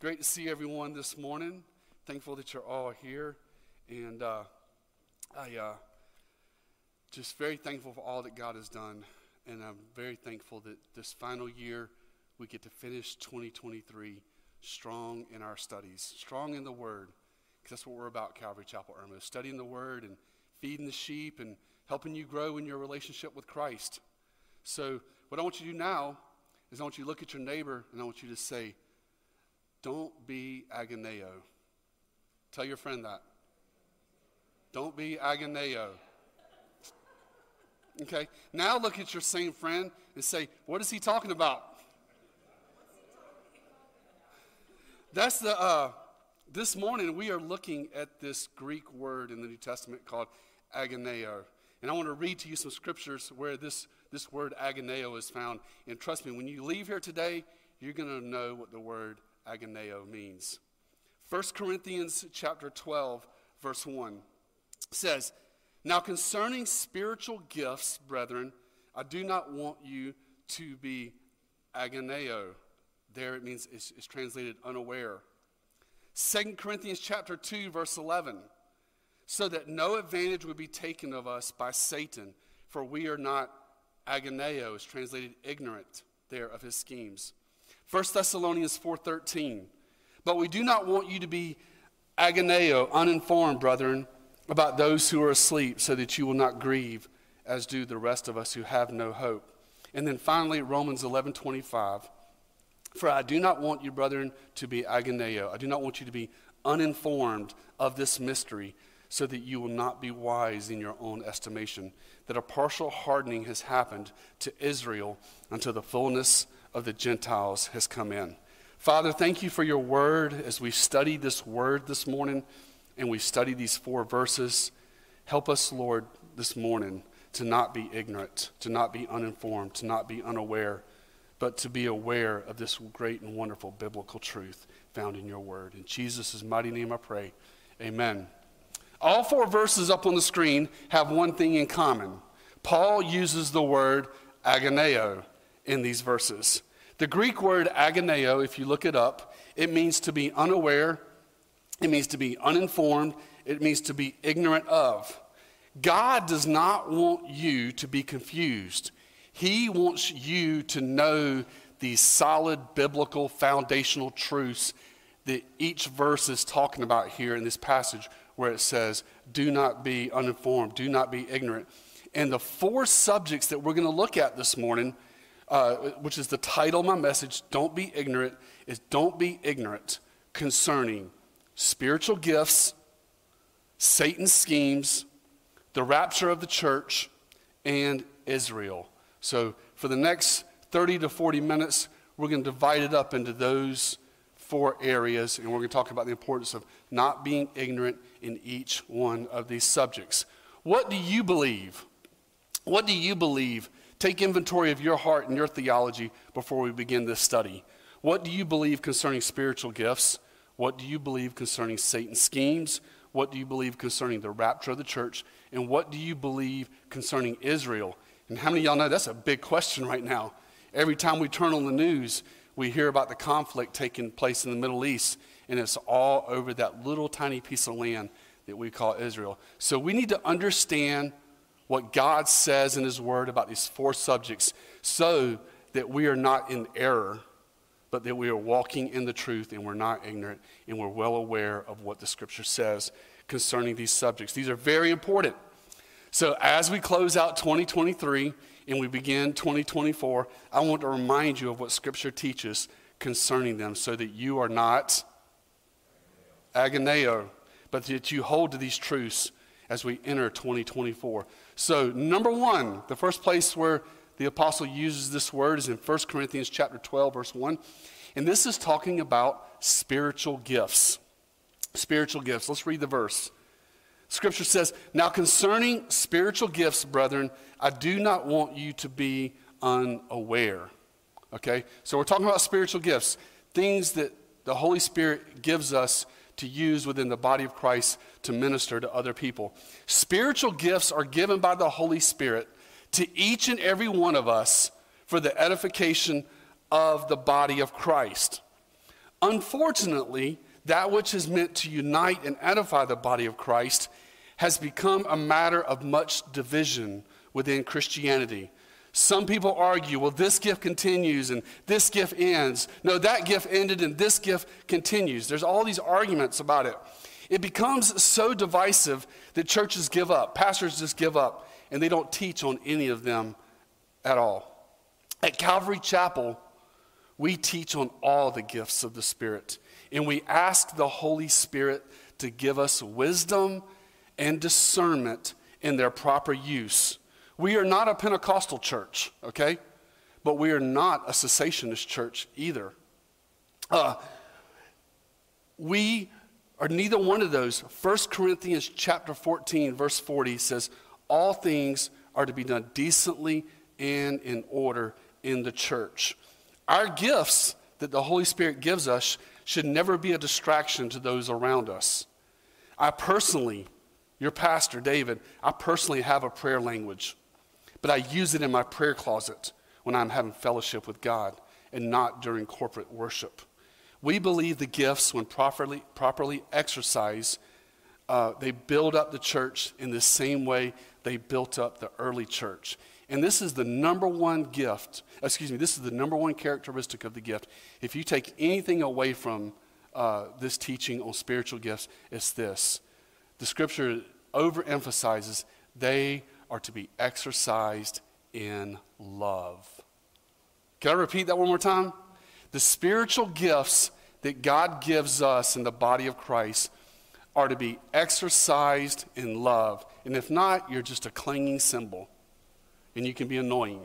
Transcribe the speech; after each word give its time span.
Great 0.00 0.18
to 0.18 0.24
see 0.24 0.48
everyone 0.48 0.92
this 0.92 1.18
morning. 1.18 1.64
Thankful 2.06 2.36
that 2.36 2.54
you're 2.54 2.64
all 2.64 2.92
here. 3.02 3.34
And 3.88 4.22
uh, 4.22 4.44
I 5.36 5.56
uh, 5.56 5.72
just 7.10 7.36
very 7.36 7.56
thankful 7.56 7.94
for 7.94 8.02
all 8.02 8.22
that 8.22 8.36
God 8.36 8.54
has 8.54 8.68
done. 8.68 9.02
And 9.48 9.60
I'm 9.60 9.74
very 9.96 10.14
thankful 10.14 10.60
that 10.60 10.76
this 10.94 11.12
final 11.14 11.48
year 11.48 11.90
we 12.38 12.46
get 12.46 12.62
to 12.62 12.70
finish 12.70 13.16
2023 13.16 14.20
strong 14.60 15.26
in 15.34 15.42
our 15.42 15.56
studies, 15.56 16.14
strong 16.16 16.54
in 16.54 16.62
the 16.62 16.70
Word. 16.70 17.08
Because 17.60 17.70
that's 17.70 17.86
what 17.88 17.96
we're 17.96 18.06
about, 18.06 18.36
Calvary 18.36 18.66
Chapel 18.68 18.94
Irmo, 19.04 19.20
studying 19.20 19.56
the 19.56 19.64
Word 19.64 20.04
and 20.04 20.16
feeding 20.60 20.86
the 20.86 20.92
sheep 20.92 21.40
and 21.40 21.56
helping 21.88 22.14
you 22.14 22.24
grow 22.24 22.56
in 22.56 22.66
your 22.66 22.78
relationship 22.78 23.34
with 23.34 23.48
Christ. 23.48 23.98
So, 24.62 25.00
what 25.28 25.40
I 25.40 25.42
want 25.42 25.58
you 25.58 25.66
to 25.66 25.72
do 25.72 25.76
now 25.76 26.18
is 26.70 26.78
I 26.78 26.84
want 26.84 26.98
you 26.98 27.04
to 27.04 27.08
look 27.08 27.20
at 27.20 27.34
your 27.34 27.42
neighbor 27.42 27.84
and 27.90 28.00
I 28.00 28.04
want 28.04 28.22
you 28.22 28.28
to 28.28 28.36
say, 28.36 28.76
don't 29.88 30.26
be 30.26 30.66
agoneo. 30.70 31.30
Tell 32.52 32.66
your 32.66 32.76
friend 32.76 33.06
that. 33.06 33.22
Don't 34.70 34.94
be 34.94 35.16
agoneo. 35.16 35.86
Okay? 38.02 38.28
Now 38.52 38.78
look 38.78 38.98
at 38.98 39.14
your 39.14 39.22
same 39.22 39.50
friend 39.50 39.90
and 40.14 40.22
say, 40.22 40.50
what 40.66 40.82
is 40.82 40.90
he 40.90 40.98
talking 40.98 41.30
about? 41.30 41.78
That's 45.14 45.38
the, 45.38 45.58
uh, 45.58 45.92
this 46.52 46.76
morning 46.76 47.16
we 47.16 47.30
are 47.30 47.40
looking 47.40 47.88
at 47.94 48.20
this 48.20 48.46
Greek 48.56 48.92
word 48.92 49.30
in 49.30 49.40
the 49.40 49.48
New 49.48 49.56
Testament 49.56 50.04
called 50.04 50.28
agoneo. 50.76 51.44
And 51.80 51.90
I 51.90 51.94
want 51.94 52.08
to 52.08 52.12
read 52.12 52.38
to 52.40 52.50
you 52.50 52.56
some 52.56 52.70
scriptures 52.70 53.32
where 53.34 53.56
this, 53.56 53.86
this 54.12 54.30
word 54.30 54.52
agoneo 54.60 55.16
is 55.16 55.30
found. 55.30 55.60
And 55.86 55.98
trust 55.98 56.26
me, 56.26 56.32
when 56.32 56.46
you 56.46 56.62
leave 56.62 56.88
here 56.88 57.00
today, 57.00 57.42
you're 57.80 57.94
going 57.94 58.20
to 58.20 58.26
know 58.26 58.54
what 58.54 58.70
the 58.70 58.80
word 58.80 59.20
agoneo 59.48 60.08
means. 60.08 60.60
1 61.30 61.42
Corinthians 61.54 62.24
chapter 62.32 62.70
12, 62.70 63.26
verse 63.60 63.86
1 63.86 64.20
says, 64.90 65.32
Now 65.84 66.00
concerning 66.00 66.66
spiritual 66.66 67.42
gifts, 67.48 67.98
brethren, 67.98 68.52
I 68.94 69.02
do 69.02 69.22
not 69.24 69.52
want 69.52 69.78
you 69.84 70.14
to 70.48 70.76
be 70.76 71.12
agoneo. 71.74 72.54
There 73.14 73.34
it 73.34 73.44
means 73.44 73.68
it's, 73.72 73.92
it's 73.96 74.06
translated 74.06 74.56
unaware. 74.64 75.18
2 76.14 76.54
Corinthians 76.56 76.98
chapter 76.98 77.36
2, 77.36 77.70
verse 77.70 77.96
11, 77.96 78.38
so 79.26 79.48
that 79.48 79.68
no 79.68 79.96
advantage 79.96 80.44
would 80.44 80.56
be 80.56 80.66
taken 80.66 81.12
of 81.12 81.26
us 81.26 81.50
by 81.50 81.70
Satan, 81.70 82.34
for 82.68 82.84
we 82.84 83.06
are 83.06 83.18
not 83.18 83.50
agoneo, 84.06 84.74
is 84.74 84.84
translated 84.84 85.34
ignorant 85.44 86.02
there 86.30 86.46
of 86.46 86.62
his 86.62 86.74
schemes. 86.74 87.34
1 87.90 88.04
Thessalonians 88.12 88.78
4:13. 88.78 89.66
But 90.24 90.36
we 90.36 90.46
do 90.46 90.62
not 90.62 90.86
want 90.86 91.08
you 91.08 91.18
to 91.20 91.26
be 91.26 91.56
agoneo, 92.18 92.90
uninformed, 92.92 93.60
brethren, 93.60 94.06
about 94.48 94.76
those 94.76 95.08
who 95.10 95.22
are 95.22 95.30
asleep, 95.30 95.80
so 95.80 95.94
that 95.94 96.18
you 96.18 96.26
will 96.26 96.34
not 96.34 96.58
grieve, 96.58 97.08
as 97.46 97.66
do 97.66 97.86
the 97.86 97.96
rest 97.96 98.28
of 98.28 98.36
us 98.36 98.52
who 98.52 98.62
have 98.62 98.90
no 98.90 99.12
hope. 99.12 99.56
And 99.94 100.06
then 100.06 100.18
finally, 100.18 100.60
Romans 100.60 101.02
11:25. 101.02 102.10
For 102.94 103.08
I 103.08 103.22
do 103.22 103.40
not 103.40 103.60
want 103.60 103.82
you, 103.82 103.90
brethren, 103.90 104.32
to 104.56 104.66
be 104.66 104.82
agoneo. 104.82 105.52
I 105.52 105.56
do 105.56 105.66
not 105.66 105.82
want 105.82 106.00
you 106.00 106.06
to 106.06 106.12
be 106.12 106.30
uninformed 106.64 107.54
of 107.78 107.96
this 107.96 108.20
mystery, 108.20 108.74
so 109.08 109.26
that 109.26 109.38
you 109.38 109.60
will 109.60 109.68
not 109.68 110.02
be 110.02 110.10
wise 110.10 110.68
in 110.68 110.78
your 110.78 110.96
own 111.00 111.22
estimation, 111.22 111.92
that 112.26 112.36
a 112.36 112.42
partial 112.42 112.90
hardening 112.90 113.44
has 113.44 113.62
happened 113.62 114.12
to 114.40 114.52
Israel 114.62 115.18
until 115.50 115.72
the 115.72 115.82
fullness 115.82 116.46
of 116.74 116.84
the 116.84 116.92
Gentiles 116.92 117.68
has 117.68 117.86
come 117.86 118.12
in. 118.12 118.36
Father, 118.78 119.12
thank 119.12 119.42
you 119.42 119.50
for 119.50 119.62
your 119.64 119.78
word 119.78 120.32
as 120.32 120.60
we 120.60 120.70
study 120.70 121.16
this 121.16 121.46
word 121.46 121.86
this 121.86 122.06
morning 122.06 122.44
and 122.96 123.08
we 123.08 123.18
study 123.18 123.54
these 123.54 123.76
four 123.76 124.04
verses. 124.04 124.70
Help 125.24 125.48
us, 125.48 125.72
Lord, 125.72 126.06
this 126.36 126.56
morning 126.56 127.02
to 127.32 127.44
not 127.44 127.74
be 127.74 127.90
ignorant, 127.92 128.50
to 128.60 128.68
not 128.68 128.92
be 128.92 129.06
uninformed, 129.08 129.74
to 129.74 129.86
not 129.86 130.08
be 130.08 130.22
unaware, 130.22 130.82
but 131.38 131.56
to 131.58 131.68
be 131.68 131.86
aware 131.86 132.38
of 132.38 132.56
this 132.56 132.78
great 132.92 133.20
and 133.20 133.36
wonderful 133.36 133.72
biblical 133.78 134.18
truth 134.18 134.66
found 134.92 135.16
in 135.16 135.26
your 135.26 135.40
word. 135.40 135.74
In 135.74 135.84
Jesus' 135.84 136.42
mighty 136.42 136.70
name 136.70 136.92
I 136.92 136.96
pray. 136.96 137.32
Amen. 137.80 138.26
All 139.00 139.22
four 139.22 139.46
verses 139.46 139.90
up 139.90 140.06
on 140.06 140.14
the 140.14 140.22
screen 140.22 140.68
have 140.88 141.10
one 141.10 141.32
thing 141.34 141.54
in 141.54 141.66
common. 141.66 142.14
Paul 142.62 143.02
uses 143.02 143.52
the 143.52 143.62
word 143.62 144.08
agoneo 144.44 145.24
in 145.64 145.82
these 145.82 146.00
verses. 146.00 146.62
The 146.98 147.06
Greek 147.06 147.42
word 147.42 147.68
agoneo, 147.68 148.44
if 148.44 148.58
you 148.58 148.64
look 148.64 148.84
it 148.84 148.96
up, 148.96 149.34
it 149.54 149.72
means 149.72 150.00
to 150.00 150.12
be 150.12 150.32
unaware, 150.32 150.98
it 151.80 151.90
means 151.90 152.08
to 152.08 152.18
be 152.18 152.36
uninformed, 152.38 153.14
it 153.44 153.62
means 153.62 153.80
to 153.82 153.94
be 153.94 154.16
ignorant 154.24 154.66
of. 154.66 155.20
God 155.80 156.26
does 156.26 156.44
not 156.44 156.90
want 156.90 157.30
you 157.30 157.70
to 157.72 157.86
be 157.86 158.02
confused. 158.02 158.90
He 159.32 159.68
wants 159.68 160.10
you 160.10 160.64
to 160.64 160.80
know 160.80 161.44
these 161.78 162.00
solid 162.00 162.58
biblical 162.74 163.28
foundational 163.28 164.10
truths 164.10 164.74
that 165.26 165.44
each 165.60 165.86
verse 165.86 166.28
is 166.28 166.44
talking 166.44 166.82
about 166.82 167.10
here 167.10 167.36
in 167.36 167.44
this 167.44 167.56
passage 167.56 168.10
where 168.34 168.50
it 168.50 168.58
says, 168.58 169.04
Do 169.32 169.52
not 169.52 169.84
be 169.84 170.10
uninformed, 170.10 170.74
do 170.74 170.88
not 170.88 171.12
be 171.12 171.28
ignorant. 171.30 171.68
And 172.12 172.32
the 172.32 172.40
four 172.40 172.86
subjects 172.86 173.46
that 173.48 173.62
we're 173.62 173.74
going 173.74 173.86
to 173.86 173.94
look 173.94 174.16
at 174.16 174.36
this 174.36 174.56
morning 174.56 174.96
uh, 175.50 175.76
which 176.00 176.18
is 176.18 176.28
the 176.28 176.36
title 176.38 176.80
of 176.80 176.86
my 176.86 176.94
message, 176.94 177.42
Don't 177.50 177.74
Be 177.74 177.92
Ignorant, 177.94 178.34
is 178.66 178.78
Don't 178.90 179.18
Be 179.18 179.40
Ignorant 179.42 180.00
concerning 180.32 181.10
spiritual 181.54 182.16
gifts, 182.16 182.74
Satan's 183.78 184.32
schemes, 184.32 185.04
the 185.72 185.82
rapture 185.82 186.30
of 186.30 186.40
the 186.40 186.46
church, 186.46 187.10
and 187.64 188.04
Israel. 188.26 188.88
So 189.20 189.54
for 189.74 189.88
the 189.88 189.96
next 189.96 190.44
30 190.70 191.00
to 191.00 191.08
40 191.08 191.40
minutes, 191.40 191.88
we're 192.16 192.28
going 192.28 192.44
to 192.44 192.50
divide 192.50 192.82
it 192.82 192.94
up 192.94 193.14
into 193.14 193.32
those 193.32 193.98
four 194.36 194.76
areas, 194.80 195.38
and 195.38 195.46
we're 195.48 195.58
going 195.58 195.68
to 195.68 195.72
talk 195.72 195.90
about 195.90 196.06
the 196.06 196.10
importance 196.10 196.54
of 196.54 196.64
not 196.90 197.24
being 197.24 197.48
ignorant 197.54 197.96
in 198.22 198.40
each 198.42 198.78
one 198.88 199.26
of 199.28 199.46
these 199.46 199.64
subjects. 199.64 200.24
What 200.62 200.90
do 200.90 200.96
you 200.96 201.22
believe? 201.22 201.84
What 202.64 202.86
do 202.86 202.94
you 202.94 203.14
believe 203.14 203.70
Take 203.98 204.22
inventory 204.22 204.70
of 204.70 204.80
your 204.80 204.96
heart 204.96 205.28
and 205.28 205.36
your 205.36 205.48
theology 205.48 206.12
before 206.32 206.60
we 206.60 206.70
begin 206.70 207.04
this 207.04 207.20
study. 207.20 207.64
What 208.00 208.22
do 208.22 208.30
you 208.30 208.44
believe 208.44 208.80
concerning 208.80 209.20
spiritual 209.20 209.72
gifts? 209.72 210.20
What 210.56 210.78
do 210.78 210.86
you 210.86 210.98
believe 210.98 211.34
concerning 211.34 211.78
Satan's 211.78 212.20
schemes? 212.20 212.80
What 213.10 213.32
do 213.32 213.38
you 213.38 213.46
believe 213.46 213.76
concerning 213.76 214.20
the 214.20 214.30
rapture 214.30 214.70
of 214.70 214.78
the 214.78 214.84
church? 214.84 215.24
And 215.50 215.68
what 215.68 215.90
do 215.90 215.98
you 215.98 216.14
believe 216.14 216.68
concerning 216.90 217.36
Israel? 217.40 217.96
And 218.28 218.38
how 218.38 218.50
many 218.50 218.60
of 218.60 218.64
y'all 218.66 218.76
know 218.76 218.88
that's 218.88 219.08
a 219.08 219.14
big 219.14 219.40
question 219.40 219.86
right 219.86 220.04
now? 220.04 220.32
Every 220.72 220.94
time 220.94 221.18
we 221.18 221.28
turn 221.28 221.52
on 221.52 221.64
the 221.64 221.72
news, 221.72 222.22
we 222.54 222.70
hear 222.70 222.88
about 222.88 223.08
the 223.08 223.14
conflict 223.14 223.74
taking 223.74 224.10
place 224.10 224.44
in 224.44 224.50
the 224.50 224.56
Middle 224.56 224.84
East, 224.84 225.18
and 225.48 225.58
it's 225.58 225.76
all 225.78 226.24
over 226.28 226.52
that 226.54 226.84
little 226.86 227.08
tiny 227.08 227.40
piece 227.40 227.66
of 227.66 227.74
land 227.74 228.10
that 228.46 228.56
we 228.56 228.70
call 228.70 228.94
Israel. 228.94 229.38
So 229.58 229.78
we 229.78 229.92
need 229.92 230.10
to 230.10 230.20
understand 230.26 231.12
what 231.68 231.92
God 231.92 232.28
says 232.28 232.76
in 232.76 232.84
His 232.84 233.00
Word 233.00 233.28
about 233.28 233.48
these 233.48 233.66
four 233.66 233.94
subjects 233.94 234.52
so 234.82 235.38
that 235.74 235.88
we 235.88 236.06
are 236.06 236.16
not 236.16 236.50
in 236.50 236.66
error, 236.74 237.20
but 237.90 238.04
that 238.04 238.16
we 238.16 238.28
are 238.28 238.36
walking 238.36 238.88
in 238.88 239.04
the 239.04 239.12
truth 239.12 239.52
and 239.52 239.64
we're 239.64 239.74
not 239.74 240.04
ignorant 240.04 240.40
and 240.66 240.76
we're 240.76 240.88
well 240.88 241.14
aware 241.14 241.62
of 241.68 241.82
what 241.82 242.00
the 242.00 242.06
Scripture 242.06 242.42
says 242.42 242.90
concerning 243.28 243.76
these 243.76 243.92
subjects. 243.92 244.32
These 244.32 244.48
are 244.48 244.56
very 244.56 244.90
important. 244.90 245.36
So, 246.10 246.36
as 246.40 246.70
we 246.70 246.80
close 246.80 247.18
out 247.18 247.36
2023 247.36 248.32
and 248.66 248.80
we 248.80 248.86
begin 248.86 249.34
2024, 249.34 250.26
I 250.50 250.60
want 250.60 250.80
to 250.80 250.88
remind 250.88 251.38
you 251.38 251.50
of 251.50 251.60
what 251.60 251.70
Scripture 251.70 252.10
teaches 252.10 252.68
concerning 252.98 253.58
them 253.58 253.74
so 253.74 253.94
that 253.94 254.08
you 254.08 254.38
are 254.38 254.48
not 254.48 255.04
agoneo, 256.54 257.28
but 257.70 257.84
that 257.84 258.10
you 258.10 258.22
hold 258.22 258.52
to 258.52 258.58
these 258.58 258.78
truths 258.78 259.32
as 259.68 259.84
we 259.84 260.00
enter 260.04 260.30
2024. 260.30 261.26
So, 261.56 261.90
number 261.90 262.30
one, 262.30 262.82
the 262.88 262.96
first 262.96 263.22
place 263.22 263.56
where 263.56 263.82
the 264.16 264.26
apostle 264.26 264.66
uses 264.66 265.10
this 265.10 265.32
word 265.32 265.58
is 265.58 265.68
in 265.68 265.76
1 265.76 265.98
Corinthians 266.08 266.50
chapter 266.50 266.78
12, 266.78 267.14
verse 267.14 267.34
1. 267.34 267.58
And 268.16 268.26
this 268.26 268.46
is 268.46 268.58
talking 268.58 269.00
about 269.00 269.46
spiritual 269.60 270.38
gifts. 270.38 270.98
Spiritual 271.74 272.22
gifts. 272.22 272.48
Let's 272.48 272.66
read 272.66 272.80
the 272.80 272.86
verse. 272.86 273.30
Scripture 274.08 274.44
says, 274.44 274.72
Now 274.94 275.08
concerning 275.08 275.84
spiritual 275.88 276.48
gifts, 276.48 276.84
brethren, 276.84 277.30
I 277.60 277.70
do 277.70 278.00
not 278.00 278.26
want 278.26 278.56
you 278.56 278.72
to 278.74 278.88
be 278.88 279.34
unaware. 279.62 280.70
Okay? 281.32 281.64
So 281.84 281.98
we're 281.98 282.04
talking 282.04 282.26
about 282.26 282.40
spiritual 282.40 282.80
gifts, 282.80 283.18
things 283.52 283.92
that 283.92 284.12
the 284.44 284.54
Holy 284.54 284.80
Spirit 284.80 285.42
gives 285.42 285.72
us 285.74 286.06
to 286.38 286.48
use 286.48 286.86
within 286.86 287.08
the 287.08 287.16
body 287.16 287.44
of 287.44 287.54
Christ 287.54 287.98
to 288.22 288.32
minister 288.32 288.80
to 288.80 288.92
other 288.92 289.14
people. 289.14 289.54
Spiritual 289.86 290.52
gifts 290.52 290.90
are 290.90 291.04
given 291.04 291.40
by 291.40 291.54
the 291.54 291.68
Holy 291.68 292.00
Spirit 292.00 292.48
to 292.92 293.06
each 293.16 293.48
and 293.48 293.60
every 293.60 293.88
one 293.88 294.16
of 294.16 294.26
us 294.26 294.70
for 295.06 295.20
the 295.20 295.38
edification 295.40 296.24
of 296.70 297.08
the 297.08 297.16
body 297.16 297.60
of 297.60 297.72
Christ. 297.72 298.40
Unfortunately, 299.20 300.38
that 300.64 300.90
which 300.90 301.14
is 301.14 301.28
meant 301.28 301.54
to 301.56 301.70
unite 301.70 302.24
and 302.24 302.36
edify 302.40 302.84
the 302.84 302.96
body 302.96 303.26
of 303.26 303.36
Christ 303.36 303.88
has 304.36 304.58
become 304.58 305.06
a 305.08 305.16
matter 305.16 305.62
of 305.62 305.82
much 305.82 306.22
division 306.32 307.04
within 307.32 307.64
Christianity. 307.64 308.50
Some 308.98 309.26
people 309.26 309.54
argue, 309.54 310.00
well, 310.00 310.10
this 310.10 310.40
gift 310.40 310.60
continues 310.60 311.30
and 311.30 311.44
this 311.66 311.88
gift 311.88 312.14
ends. 312.18 312.66
No, 312.82 312.98
that 312.98 313.26
gift 313.26 313.46
ended 313.48 313.80
and 313.80 313.96
this 313.96 314.18
gift 314.18 314.48
continues. 314.66 315.28
There's 315.28 315.44
all 315.44 315.62
these 315.62 315.78
arguments 315.78 316.40
about 316.40 316.66
it. 316.66 316.74
It 317.30 317.40
becomes 317.40 318.02
so 318.02 318.34
divisive 318.34 319.06
that 319.34 319.46
churches 319.46 319.88
give 319.88 320.10
up, 320.10 320.34
pastors 320.34 320.80
just 320.80 320.96
give 320.96 321.16
up, 321.16 321.48
and 321.70 321.80
they 321.80 321.88
don't 321.88 322.10
teach 322.10 322.42
on 322.42 322.58
any 322.66 322.88
of 322.88 323.04
them 323.04 323.36
at 324.04 324.18
all. 324.18 324.68
At 325.22 325.38
Calvary 325.38 325.78
Chapel, 325.78 326.36
we 327.16 327.36
teach 327.36 327.76
on 327.76 327.90
all 328.02 328.32
the 328.32 328.42
gifts 328.42 328.82
of 328.82 328.94
the 328.94 329.02
Spirit, 329.02 329.58
and 329.92 330.08
we 330.08 330.22
ask 330.26 330.74
the 330.74 330.88
Holy 330.88 331.28
Spirit 331.28 331.84
to 332.18 332.30
give 332.30 332.58
us 332.58 332.82
wisdom 332.82 333.62
and 334.18 334.40
discernment 334.40 335.34
in 335.62 335.76
their 335.76 335.90
proper 335.90 336.32
use. 336.32 336.97
We 337.38 337.56
are 337.56 337.64
not 337.64 337.88
a 337.88 337.94
Pentecostal 337.94 338.58
church, 338.58 339.12
okay? 339.22 339.58
But 340.24 340.34
we 340.34 340.50
are 340.50 340.60
not 340.60 341.08
a 341.08 341.12
cessationist 341.12 341.86
church 341.86 342.28
either. 342.36 342.74
Uh, 343.70 343.94
we 345.56 346.10
are 346.58 346.68
neither 346.68 346.98
one 346.98 347.22
of 347.22 347.30
those. 347.30 347.60
1 347.60 347.96
Corinthians 348.10 348.68
chapter 348.68 349.14
14, 349.14 349.74
verse 349.74 350.00
40 350.00 350.38
says, 350.38 350.70
All 351.06 351.32
things 351.32 351.90
are 352.14 352.26
to 352.26 352.32
be 352.32 352.44
done 352.44 352.70
decently 352.74 353.46
and 353.78 354.20
in 354.22 354.42
order 354.50 354.94
in 355.22 355.44
the 355.44 355.52
church. 355.52 356.16
Our 356.66 356.88
gifts 356.88 357.54
that 357.78 357.92
the 357.92 358.02
Holy 358.02 358.24
Spirit 358.24 358.60
gives 358.60 358.88
us 358.88 359.18
should 359.44 359.64
never 359.64 359.96
be 359.96 360.12
a 360.12 360.18
distraction 360.18 360.88
to 360.90 360.98
those 360.98 361.30
around 361.30 361.70
us. 361.70 362.06
I 362.76 362.90
personally, 362.90 363.66
your 364.18 364.30
pastor, 364.30 364.80
David, 364.80 365.20
I 365.42 365.52
personally 365.52 366.02
have 366.02 366.24
a 366.24 366.30
prayer 366.30 366.60
language, 366.60 367.16
but 367.82 367.90
I 367.90 367.96
use 367.96 368.34
it 368.34 368.42
in 368.42 368.50
my 368.50 368.62
prayer 368.62 368.94
closet 368.94 369.52
when 369.84 369.94
I'm 369.94 370.10
having 370.10 370.32
fellowship 370.32 370.86
with 370.86 371.00
God 371.00 371.40
and 371.72 371.90
not 371.90 372.22
during 372.22 372.46
corporate 372.46 372.92
worship. 372.92 373.42
We 374.00 374.18
believe 374.18 374.58
the 374.58 374.66
gifts, 374.66 375.12
when 375.12 375.24
properly, 375.24 375.82
properly 375.94 376.42
exercised, 376.52 377.38
uh, 378.08 378.32
they 378.38 378.52
build 378.52 378.94
up 378.94 379.12
the 379.12 379.18
church 379.18 379.72
in 379.78 379.90
the 379.90 380.00
same 380.00 380.44
way 380.44 380.72
they 381.02 381.16
built 381.16 381.58
up 381.58 381.78
the 381.78 381.90
early 381.98 382.24
church. 382.24 382.78
And 383.08 383.24
this 383.24 383.40
is 383.40 383.54
the 383.54 383.64
number 383.64 384.06
one 384.06 384.44
gift, 384.44 385.02
excuse 385.22 385.50
me, 385.50 385.56
this 385.56 385.76
is 385.76 385.82
the 385.82 385.90
number 385.90 386.16
one 386.16 386.34
characteristic 386.34 387.04
of 387.04 387.14
the 387.14 387.20
gift. 387.20 387.48
If 387.80 387.96
you 387.96 388.04
take 388.04 388.34
anything 388.38 388.82
away 388.82 389.14
from 389.14 389.54
uh, 389.94 390.26
this 390.38 390.58
teaching 390.58 391.00
on 391.00 391.14
spiritual 391.14 391.58
gifts, 391.58 391.88
it's 392.10 392.32
this. 392.32 392.80
The 393.38 393.46
scripture 393.46 394.02
overemphasizes 394.34 395.44
they 395.74 396.24
are 396.50 396.60
to 396.60 396.72
be 396.72 396.88
exercised 396.98 398.00
in 398.32 398.78
love. 398.98 399.66
Can 400.80 400.92
I 400.92 400.94
repeat 400.94 401.26
that 401.26 401.38
one 401.38 401.48
more 401.48 401.58
time? 401.58 401.92
The 402.52 402.60
spiritual 402.60 403.26
gifts 403.26 403.90
that 404.22 404.42
God 404.42 404.82
gives 404.82 405.22
us 405.22 405.56
in 405.56 405.64
the 405.64 405.72
body 405.72 406.06
of 406.06 406.16
Christ 406.16 406.70
are 407.36 407.48
to 407.48 407.56
be 407.56 407.78
exercised 407.92 409.04
in 409.14 409.42
love. 409.42 409.84
And 410.04 410.16
if 410.16 410.30
not, 410.30 410.70
you're 410.70 410.82
just 410.82 411.06
a 411.06 411.10
clanging 411.10 411.60
cymbal 411.60 412.08
and 412.96 413.06
you 413.06 413.14
can 413.14 413.28
be 413.28 413.36
annoying. 413.36 413.82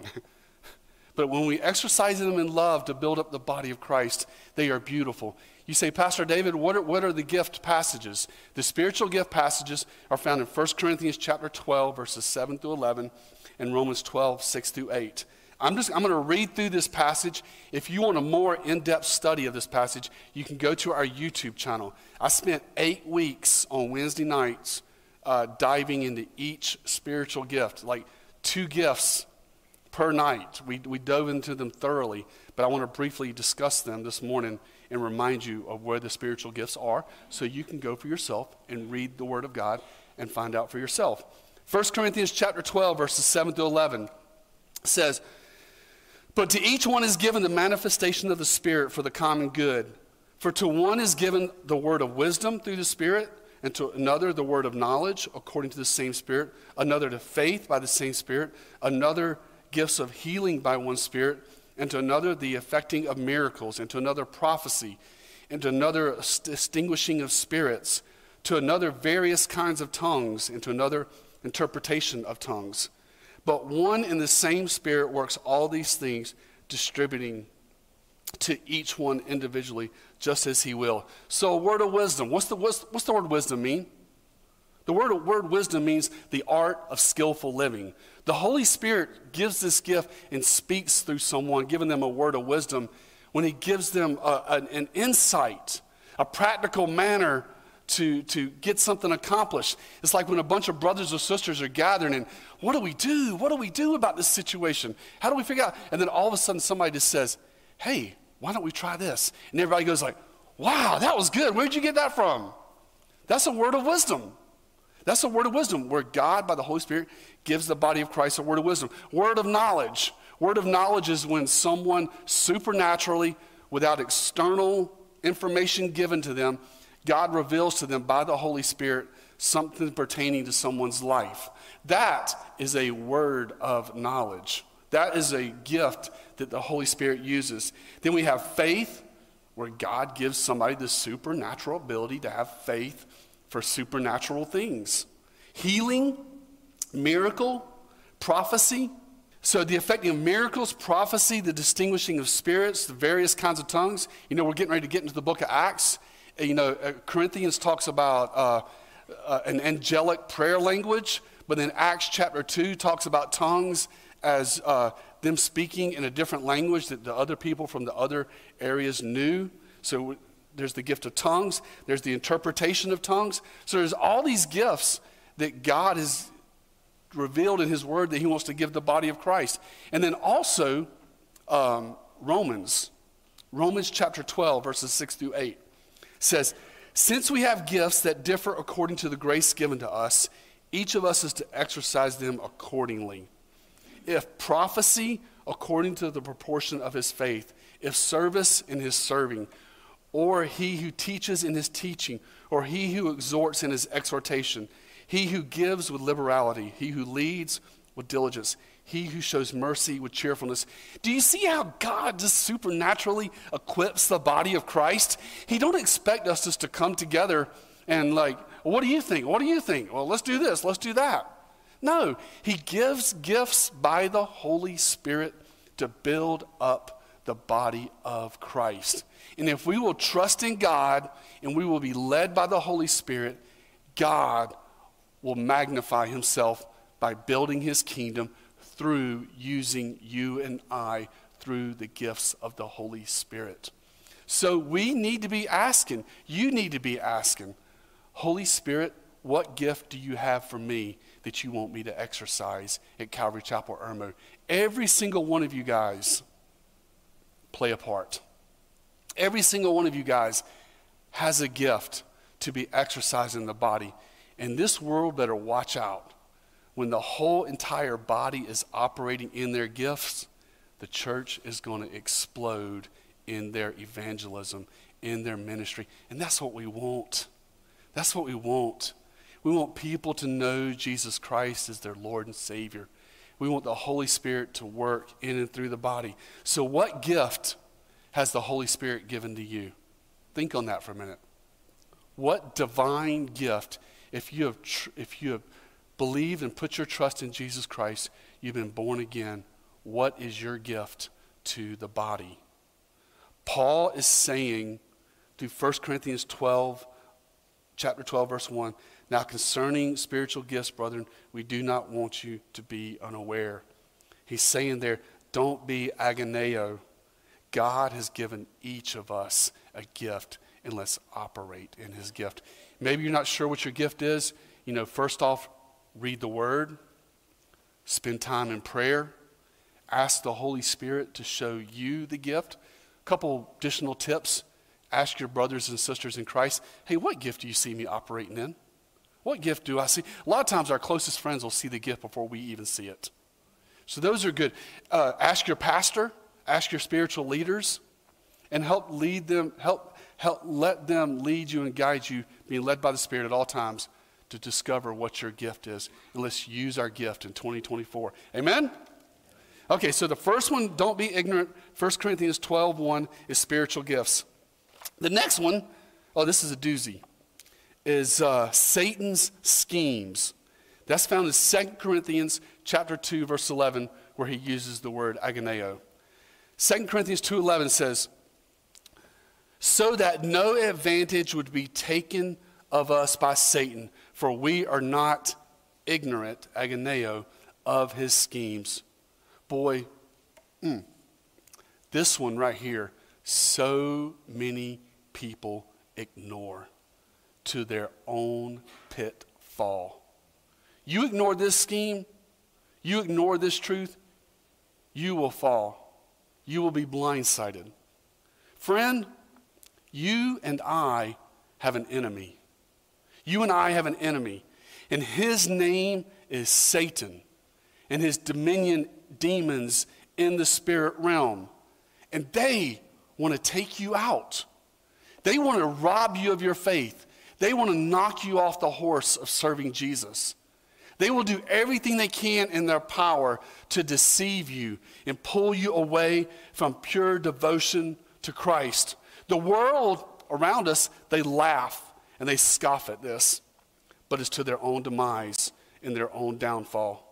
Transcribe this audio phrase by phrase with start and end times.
[1.15, 4.69] but when we exercise them in love to build up the body of Christ, they
[4.69, 5.37] are beautiful.
[5.65, 8.27] You say, Pastor David, what are, what are the gift passages?
[8.53, 13.11] The spiritual gift passages are found in 1 Corinthians chapter 12, verses 7 through 11,
[13.59, 15.25] and Romans 12, 6 through 8.
[15.61, 17.41] I'm just I'm going to read through this passage.
[17.71, 21.05] If you want a more in-depth study of this passage, you can go to our
[21.05, 21.93] YouTube channel.
[22.19, 24.81] I spent eight weeks on Wednesday nights
[25.25, 28.05] uh, diving into each spiritual gift, like
[28.41, 29.25] two gifts
[29.91, 30.61] per night.
[30.65, 32.25] We, we dove into them thoroughly,
[32.57, 34.59] but I want to briefly discuss them this morning
[34.93, 38.55] and remind you of where the spiritual gifts are so you can go for yourself
[38.69, 39.81] and read the Word of God
[40.17, 41.25] and find out for yourself.
[41.69, 44.09] 1 Corinthians chapter 12, verses 7 to 11
[44.83, 45.21] says,
[46.35, 49.91] but to each one is given the manifestation of the Spirit for the common good.
[50.39, 53.29] For to one is given the word of wisdom through the Spirit,
[53.61, 57.67] and to another the word of knowledge according to the same Spirit, another to faith
[57.67, 58.51] by the same Spirit,
[58.81, 59.39] another
[59.71, 61.39] gifts of healing by one Spirit,
[61.77, 64.97] and to another the effecting of miracles, and to another prophecy,
[65.49, 68.01] and to another distinguishing of spirits,
[68.43, 71.07] to another various kinds of tongues, and to another
[71.43, 72.89] interpretation of tongues.
[73.45, 76.33] But one and the same Spirit works all these things,
[76.69, 77.45] distributing
[78.39, 81.05] to each one individually, just as He will.
[81.27, 82.29] So, a word of wisdom.
[82.29, 83.87] What's the, what's, what's the word wisdom mean?
[84.85, 87.93] The word, word wisdom means the art of skillful living.
[88.25, 92.45] The Holy Spirit gives this gift and speaks through someone, giving them a word of
[92.45, 92.89] wisdom
[93.31, 95.81] when He gives them a, an, insight,
[96.17, 97.45] a practical manner
[97.87, 99.77] to, to get something accomplished.
[100.01, 102.25] It's like when a bunch of brothers or sisters are gathering and
[102.61, 103.35] what do we do?
[103.35, 104.95] What do we do about this situation?
[105.19, 105.75] How do we figure out?
[105.91, 107.37] And then all of a sudden somebody just says,
[107.77, 109.33] hey, why don't we try this?
[109.51, 110.15] And everybody goes like,
[110.57, 111.55] wow, that was good.
[111.55, 112.53] Where'd you get that from?
[113.27, 114.31] That's a word of wisdom.
[115.05, 117.09] That's a word of wisdom where God, by the Holy Spirit,
[117.43, 118.89] gives the body of Christ a word of wisdom.
[119.11, 120.13] Word of knowledge.
[120.39, 123.35] Word of knowledge is when someone supernaturally,
[123.69, 124.91] without external
[125.23, 126.59] information given to them,
[127.05, 129.07] God reveals to them by the Holy Spirit
[129.37, 131.49] something pertaining to someone's life.
[131.85, 134.63] That is a word of knowledge.
[134.91, 137.73] That is a gift that the Holy Spirit uses.
[138.01, 139.03] Then we have faith,
[139.55, 143.05] where God gives somebody the supernatural ability to have faith
[143.53, 145.05] for supernatural things.
[145.53, 146.17] Healing,
[146.91, 147.65] miracle,
[148.19, 148.89] prophecy.
[149.41, 154.09] So, the effecting of miracles, prophecy, the distinguishing of spirits, the various kinds of tongues.
[154.29, 155.99] You know, we're getting ready to get into the book of Acts
[156.39, 158.61] you know, uh, Corinthians talks about uh,
[159.25, 163.87] uh, an angelic prayer language, but then Acts chapter 2 talks about tongues
[164.23, 164.91] as uh,
[165.21, 168.27] them speaking in a different language that the other people from the other
[168.59, 169.49] areas knew.
[169.81, 170.15] So
[170.55, 173.41] there's the gift of tongues, there's the interpretation of tongues.
[173.65, 175.01] So there's all these gifts
[175.37, 176.29] that God has
[177.13, 179.59] revealed in His Word that He wants to give the body of Christ.
[179.91, 180.87] And then also,
[181.47, 182.91] um, Romans
[183.53, 185.59] Romans chapter 12, verses 6 through 8
[186.17, 186.55] says,
[186.95, 190.27] Since we have gifts that differ according to the grace given to us,
[190.71, 193.27] each of us is to exercise them accordingly.
[194.07, 199.47] If prophecy, according to the proportion of his faith, if service in his serving,
[200.13, 204.69] or he who teaches in his teaching, or he who exhorts in his exhortation,
[205.05, 207.59] he who gives with liberality, he who leads
[207.95, 210.65] with diligence, he who shows mercy with cheerfulness.
[211.01, 215.19] Do you see how God just supernaturally equips the body of Christ?
[215.47, 217.47] He don't expect us just to come together
[217.87, 219.25] and like, what do you think?
[219.25, 219.91] What do you think?
[219.91, 221.29] Well, let's do this, let's do that.
[221.81, 225.33] No, he gives gifts by the Holy Spirit
[225.77, 229.03] to build up the body of Christ.
[229.37, 231.09] And if we will trust in God
[231.41, 233.39] and we will be led by the Holy Spirit,
[233.95, 234.53] God
[235.21, 236.65] will magnify himself
[236.99, 238.29] by building his kingdom
[238.61, 241.07] through using you and I
[241.39, 243.71] through the gifts of the Holy Spirit.
[244.25, 247.55] So we need to be asking, you need to be asking,
[248.13, 252.79] Holy Spirit, what gift do you have for me that you want me to exercise
[252.99, 254.13] at Calvary Chapel Irmo?
[254.49, 256.23] Every single one of you guys
[257.53, 258.19] play a part.
[259.15, 260.43] Every single one of you guys
[261.11, 262.03] has a gift
[262.41, 263.93] to be exercised in the body.
[264.37, 266.11] And this world better watch out.
[266.75, 270.27] When the whole entire body is operating in their gifts,
[270.79, 272.87] the church is going to explode
[273.27, 274.67] in their evangelism,
[275.01, 275.87] in their ministry.
[276.09, 277.27] And that's what we want.
[277.93, 278.93] That's what we want.
[279.43, 282.87] We want people to know Jesus Christ as their Lord and Savior.
[283.39, 286.15] We want the Holy Spirit to work in and through the body.
[286.43, 287.55] So, what gift
[288.11, 289.71] has the Holy Spirit given to you?
[290.33, 291.19] Think on that for a minute.
[292.15, 293.79] What divine gift,
[294.11, 295.43] if you have, tr- if you have
[295.97, 298.09] believed and put your trust in Jesus Christ,
[298.41, 299.43] you've been born again,
[299.83, 301.09] what is your gift
[301.45, 302.39] to the body?
[303.45, 304.79] Paul is saying
[305.37, 306.85] through 1 Corinthians 12,
[307.75, 308.73] chapter 12, verse 1
[309.09, 313.63] Now concerning spiritual gifts, brethren, we do not want you to be unaware.
[314.25, 314.99] He's saying there,
[315.31, 316.79] don't be agoneo.
[317.51, 322.41] God has given each of us a gift, and let's operate in his gift.
[322.79, 324.33] Maybe you're not sure what your gift is.
[324.65, 325.49] You know, first off,
[325.95, 326.77] read the word,
[327.85, 329.13] spend time in prayer,
[329.89, 332.55] ask the Holy Spirit to show you the gift.
[332.55, 334.43] A couple additional tips
[334.93, 338.37] ask your brothers and sisters in Christ, hey, what gift do you see me operating
[338.37, 338.55] in?
[339.23, 340.03] What gift do I see?
[340.25, 342.87] A lot of times our closest friends will see the gift before we even see
[342.87, 343.09] it.
[343.85, 344.51] So those are good.
[344.91, 346.11] Uh, ask your pastor,
[346.47, 347.79] ask your spiritual leaders,
[348.51, 352.81] and help lead them, help, help let them lead you and guide you, being led
[352.81, 353.89] by the Spirit at all times
[354.29, 355.89] to discover what your gift is.
[356.13, 358.13] And let's use our gift in 2024.
[358.35, 358.71] Amen?
[359.69, 361.49] Okay, so the first one, don't be ignorant.
[361.77, 364.25] 1 Corinthians 12 1 is spiritual gifts.
[364.99, 365.63] The next one,
[366.15, 366.99] oh, this is a doozy,
[367.85, 370.33] is uh, Satan's schemes.
[370.85, 375.79] That's found in 2 Corinthians chapter 2, verse 11, where he uses the word agoneo.
[376.57, 378.09] 2 Corinthians 2.11 says,
[379.59, 382.35] so that no advantage would be taken
[382.69, 385.35] of us by Satan, for we are not
[385.85, 387.25] ignorant, agoneo,
[387.65, 388.83] of his schemes.
[389.47, 389.85] Boy,
[390.61, 390.83] mm,
[391.91, 392.91] this one right here,
[393.23, 394.81] so many
[395.13, 396.67] people ignore
[397.45, 400.01] to their own pitfall.
[400.85, 402.05] You ignore this scheme,
[402.81, 403.97] you ignore this truth,
[404.93, 405.79] you will fall.
[406.45, 407.71] You will be blindsided.
[408.57, 409.05] Friend,
[409.91, 411.17] you and I
[411.59, 412.39] have an enemy.
[413.25, 414.43] You and I have an enemy,
[414.91, 417.21] and his name is Satan,
[417.89, 419.85] and his dominion demons
[420.17, 421.47] in the spirit realm.
[422.11, 422.81] And they
[423.17, 424.43] want to take you out.
[425.23, 427.05] They want to rob you of your faith.
[427.39, 430.35] They want to knock you off the horse of serving Jesus.
[430.97, 435.73] They will do everything they can in their power to deceive you and pull you
[435.73, 438.95] away from pure devotion to Christ.
[439.27, 443.41] The world around us, they laugh and they scoff at this,
[444.07, 447.09] but it's to their own demise and their own downfall.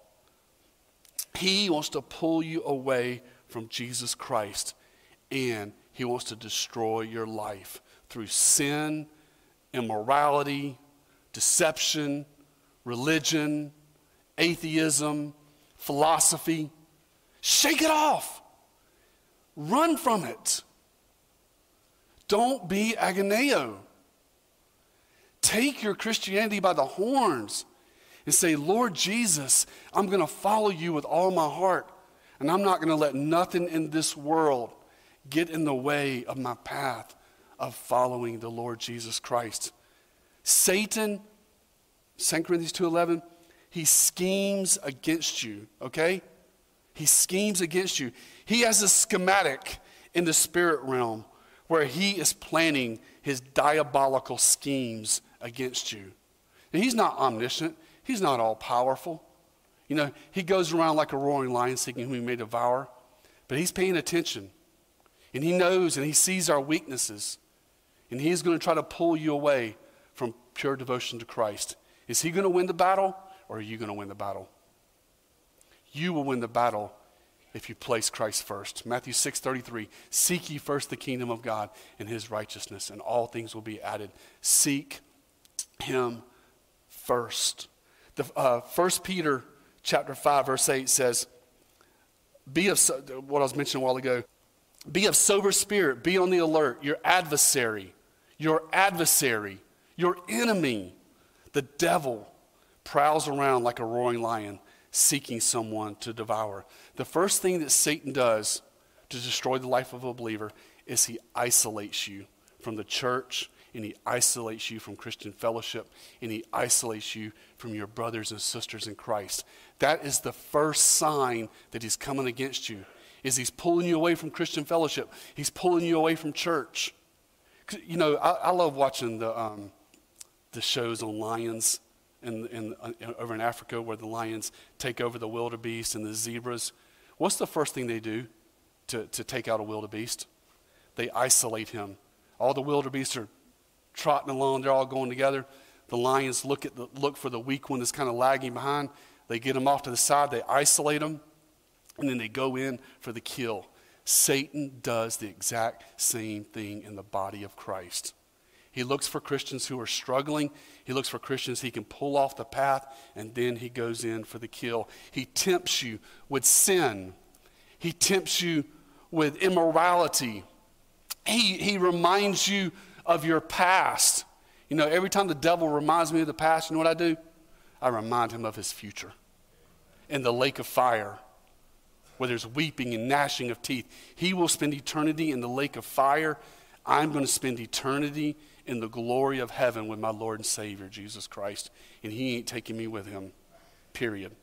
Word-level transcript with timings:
He 1.36 1.70
wants 1.70 1.90
to 1.90 2.02
pull 2.02 2.44
you 2.44 2.64
away 2.64 3.24
from 3.48 3.68
Jesus 3.68 4.16
Christ, 4.16 4.76
and 5.32 5.74
He 5.92 6.06
wants 6.06 6.26
to 6.26 6.36
destroy 6.36 7.02
your 7.02 7.28
life 7.28 7.82
through 8.10 8.28
sin, 8.28 9.08
immorality, 9.74 10.78
deception, 11.34 12.26
religion, 12.86 13.72
atheism, 14.38 15.34
philosophy. 15.78 16.70
Shake 17.42 17.82
it 17.82 17.92
off. 17.92 18.42
Run 19.56 19.98
from 19.98 20.24
it. 20.24 20.64
Don't 22.28 22.68
be 22.68 22.96
agoneo. 22.98 23.76
Take 25.42 25.84
your 25.84 25.96
Christianity 25.96 26.60
by 26.60 26.74
the 26.74 26.86
horns 26.86 27.66
and 28.26 28.34
say, 28.34 28.56
Lord 28.56 28.94
Jesus, 28.94 29.66
I'm 29.94 30.08
going 30.08 30.22
to 30.22 30.28
follow 30.28 30.70
you 30.70 30.94
with 30.94 31.04
all 31.04 31.32
my 31.32 31.50
heart. 31.50 31.90
And 32.40 32.50
I'm 32.50 32.64
not 32.64 32.78
going 32.78 32.90
to 32.90 32.96
let 32.96 33.16
nothing 33.16 33.68
in 33.68 33.90
this 33.90 34.16
world 34.16 34.72
get 35.30 35.50
in 35.50 35.66
the 35.66 35.76
way 35.76 36.26
of 36.26 36.38
my 36.38 36.56
path 36.64 37.16
of 37.62 37.76
following 37.76 38.40
the 38.40 38.50
Lord 38.50 38.80
Jesus 38.80 39.20
Christ. 39.20 39.72
Satan, 40.44 41.22
2 42.18 42.44
Corinthians 42.44 42.74
2:11, 42.74 43.22
he 43.70 43.86
schemes 43.86 44.80
against 44.84 45.44
you, 45.44 45.68
okay? 45.80 46.22
He 46.96 47.06
schemes 47.06 47.62
against 47.62 48.00
you. 48.00 48.12
He 48.44 48.62
has 48.62 48.82
a 48.82 48.90
schematic 48.90 49.78
in 50.14 50.26
the 50.26 50.34
spirit 50.34 50.82
realm 50.82 51.24
where 51.68 51.86
he 51.86 52.20
is 52.20 52.34
planning 52.34 53.00
his 53.22 53.40
diabolical 53.40 54.38
schemes 54.38 55.22
against 55.40 55.94
you. 55.94 56.12
And 56.74 56.84
he's 56.84 56.96
not 56.96 57.18
omniscient, 57.18 57.78
he's 58.04 58.22
not 58.22 58.40
all 58.40 58.56
powerful. 58.56 59.24
You 59.88 59.96
know, 59.96 60.12
he 60.32 60.42
goes 60.42 60.74
around 60.74 60.96
like 60.96 61.14
a 61.14 61.18
roaring 61.18 61.54
lion 61.54 61.78
seeking 61.78 62.06
whom 62.06 62.16
he 62.16 62.22
may 62.22 62.36
devour, 62.36 62.90
but 63.48 63.58
he's 63.58 63.72
paying 63.72 63.98
attention. 63.98 64.50
And 65.34 65.44
he 65.44 65.52
knows 65.52 65.96
and 65.96 66.06
he 66.06 66.14
sees 66.14 66.50
our 66.50 66.60
weaknesses. 66.60 67.38
And 68.12 68.22
he's 68.22 68.42
going 68.42 68.58
to 68.58 68.64
try 68.64 68.74
to 68.74 68.84
pull 68.84 69.16
you 69.16 69.34
away 69.34 69.78
from 70.14 70.34
pure 70.54 70.76
devotion 70.76 71.18
to 71.20 71.26
Christ. 71.26 71.76
Is 72.08 72.22
he 72.22 72.30
going 72.30 72.44
to 72.44 72.50
win 72.50 72.68
the 72.68 72.74
battle 72.74 73.16
or 73.48 73.58
are 73.58 73.62
you 73.62 73.78
going 73.78 73.88
to 73.88 73.94
win 73.94 74.10
the 74.10 74.16
battle? 74.16 74.50
You 75.94 76.14
will 76.14 76.24
win 76.24 76.40
the 76.40 76.48
battle 76.48 76.94
if 77.54 77.70
you 77.70 77.76
place 77.76 78.10
Christ 78.10 78.44
first. 78.44 78.86
Matthew 78.86 79.14
6:33, 79.14 79.88
seek 80.10 80.50
ye 80.50 80.58
first 80.58 80.90
the 80.90 80.96
kingdom 80.96 81.30
of 81.30 81.42
God 81.42 81.70
and 82.00 82.08
his 82.08 82.30
righteousness 82.30 82.90
and 82.90 83.02
all 83.02 83.28
things 83.28 83.56
will 83.56 83.62
be 83.62 83.82
added. 83.82 84.12
Seek 84.42 85.00
him 85.82 86.24
first. 86.90 87.68
The 88.16 88.26
uh, 88.36 88.62
1 88.62 88.90
Peter 89.04 89.44
chapter 89.84 90.14
5 90.14 90.46
verse 90.46 90.70
8 90.70 90.90
says, 90.90 91.28
be 92.52 92.68
of 92.68 92.80
what 93.28 93.40
I 93.40 93.44
was 93.44 93.56
mentioning 93.56 93.84
a 93.84 93.86
while 93.86 93.98
ago. 93.98 94.24
Be 94.92 95.06
of 95.06 95.16
sober 95.16 95.52
spirit, 95.52 96.04
be 96.04 96.18
on 96.18 96.30
the 96.30 96.40
alert. 96.40 96.84
Your 96.84 96.98
adversary, 97.04 97.94
your 98.42 98.64
adversary, 98.74 99.60
your 99.96 100.18
enemy, 100.28 100.96
the 101.54 101.62
devil 101.62 102.28
prowls 102.84 103.28
around 103.28 103.64
like 103.64 103.80
a 103.80 103.86
roaring 103.86 104.22
lion 104.22 104.60
seeking 104.90 105.40
someone 105.40 105.96
to 105.96 106.12
devour. 106.12 106.66
The 106.96 107.06
first 107.06 107.42
thing 107.42 107.60
that 107.60 107.70
Satan 107.70 108.14
does 108.14 108.64
to 109.10 109.18
destroy 109.18 109.60
the 109.60 109.68
life 109.68 109.94
of 109.94 110.04
a 110.04 110.14
believer 110.14 110.52
is 110.88 111.06
he 111.06 111.20
isolates 111.36 112.08
you 112.08 112.26
from 112.62 112.76
the 112.76 112.84
church 112.84 113.50
and 113.76 113.86
he 113.86 113.96
isolates 114.06 114.72
you 114.72 114.80
from 114.80 114.96
Christian 114.96 115.32
fellowship 115.32 115.88
and 116.22 116.32
he 116.32 116.44
isolates 116.52 117.16
you 117.16 117.32
from 117.58 117.76
your 117.76 117.88
brothers 117.88 118.32
and 118.32 118.42
sisters 118.42 118.88
in 118.88 118.96
Christ. 118.96 119.46
That 119.80 120.04
is 120.04 120.20
the 120.20 120.34
first 120.34 120.84
sign 120.84 121.48
that 121.72 121.84
he's 121.84 121.96
coming 121.96 122.26
against 122.26 122.70
you. 122.70 122.86
Is 123.24 123.36
he's 123.36 123.52
pulling 123.52 123.88
you 123.88 123.98
away 123.98 124.16
from 124.16 124.32
Christian 124.32 124.66
fellowship. 124.66 125.14
He's 125.36 125.52
pulling 125.52 125.86
you 125.86 125.96
away 125.96 126.16
from 126.16 126.34
church. 126.34 126.96
You 127.86 127.98
know, 127.98 128.18
I, 128.18 128.32
I 128.32 128.50
love 128.52 128.76
watching 128.76 129.20
the, 129.20 129.38
um, 129.38 129.72
the 130.52 130.62
shows 130.62 131.04
on 131.04 131.20
lions 131.20 131.80
in, 132.24 132.48
in, 132.48 132.76
uh, 132.82 132.92
over 133.18 133.34
in 133.34 133.42
Africa 133.42 133.82
where 133.82 133.98
the 133.98 134.08
lions 134.08 134.52
take 134.78 135.02
over 135.02 135.18
the 135.18 135.28
wildebeest 135.28 135.96
and 135.96 136.06
the 136.06 136.14
zebras, 136.14 136.72
what's 137.18 137.38
the 137.38 137.48
first 137.48 137.74
thing 137.74 137.88
they 137.88 138.00
do 138.00 138.28
to, 138.88 139.06
to 139.08 139.24
take 139.24 139.48
out 139.48 139.60
a 139.60 139.64
wildebeest? 139.64 140.28
They 140.96 141.10
isolate 141.12 141.70
him. 141.70 141.98
All 142.40 142.54
the 142.54 142.62
wildebeest 142.62 143.18
are 143.18 143.28
trotting 143.94 144.30
along, 144.30 144.62
they're 144.62 144.72
all 144.72 144.86
going 144.86 145.10
together. 145.10 145.46
The 145.88 145.98
lions 145.98 146.46
look, 146.46 146.66
at 146.66 146.76
the, 146.76 146.88
look 146.96 147.18
for 147.18 147.30
the 147.30 147.40
weak 147.40 147.70
one 147.70 147.80
that's 147.80 147.92
kind 147.92 148.10
of 148.10 148.16
lagging 148.16 148.54
behind. 148.54 148.90
They 149.28 149.40
get 149.40 149.56
him 149.56 149.68
off 149.68 149.84
to 149.84 149.90
the 149.90 149.98
side, 149.98 150.32
they 150.32 150.42
isolate 150.48 151.02
him, 151.02 151.20
and 151.98 152.10
then 152.10 152.18
they 152.18 152.28
go 152.28 152.56
in 152.56 152.80
for 153.00 153.12
the 153.12 153.22
kill. 153.22 153.68
Satan 154.04 154.80
does 154.82 155.18
the 155.18 155.28
exact 155.28 156.02
same 156.02 156.44
thing 156.44 156.82
in 156.84 156.96
the 156.96 157.04
body 157.04 157.44
of 157.44 157.56
Christ. 157.56 158.14
He 158.72 158.84
looks 158.84 159.08
for 159.08 159.20
Christians 159.20 159.68
who 159.68 159.80
are 159.80 159.88
struggling. 159.88 160.50
He 160.86 160.94
looks 160.94 161.10
for 161.10 161.20
Christians 161.20 161.62
he 161.62 161.72
can 161.72 161.84
pull 161.84 162.16
off 162.16 162.38
the 162.38 162.46
path, 162.46 162.86
and 163.16 163.36
then 163.36 163.58
he 163.58 163.70
goes 163.70 164.06
in 164.06 164.24
for 164.24 164.40
the 164.40 164.48
kill. 164.48 164.90
He 165.12 165.26
tempts 165.26 165.84
you 165.84 166.00
with 166.30 166.46
sin, 166.46 167.14
he 167.78 167.92
tempts 167.92 168.42
you 168.42 168.64
with 169.12 169.38
immorality. 169.38 170.44
He, 171.26 171.58
he 171.58 171.78
reminds 171.78 172.48
you 172.48 172.72
of 173.06 173.26
your 173.26 173.42
past. 173.42 174.26
You 174.70 174.78
know, 174.78 174.88
every 174.88 175.10
time 175.10 175.28
the 175.28 175.36
devil 175.36 175.68
reminds 175.68 176.12
me 176.12 176.22
of 176.22 176.28
the 176.28 176.34
past, 176.34 176.70
you 176.70 176.74
know 176.74 176.80
what 176.80 176.88
I 176.88 176.94
do? 176.94 177.16
I 177.82 177.90
remind 177.90 178.32
him 178.32 178.46
of 178.46 178.56
his 178.56 178.72
future 178.72 179.14
in 180.10 180.24
the 180.24 180.34
lake 180.34 180.60
of 180.60 180.66
fire 180.66 181.20
where 182.22 182.28
there's 182.28 182.46
weeping 182.46 182.94
and 182.94 183.08
gnashing 183.08 183.50
of 183.50 183.60
teeth. 183.64 183.92
He 184.14 184.32
will 184.36 184.48
spend 184.48 184.76
eternity 184.76 185.32
in 185.32 185.42
the 185.42 185.50
lake 185.50 185.76
of 185.76 185.84
fire. 185.84 186.38
I'm 186.86 187.12
going 187.12 187.26
to 187.26 187.32
spend 187.32 187.60
eternity 187.60 188.36
in 188.68 188.80
the 188.80 188.88
glory 188.88 189.40
of 189.40 189.50
heaven 189.50 189.88
with 189.88 189.98
my 189.98 190.12
Lord 190.12 190.38
and 190.38 190.46
Savior, 190.46 190.88
Jesus 190.88 191.26
Christ. 191.26 191.72
And 192.04 192.14
He 192.14 192.38
ain't 192.38 192.46
taking 192.46 192.78
me 192.78 192.86
with 192.86 193.08
Him, 193.08 193.32
period. 193.94 194.34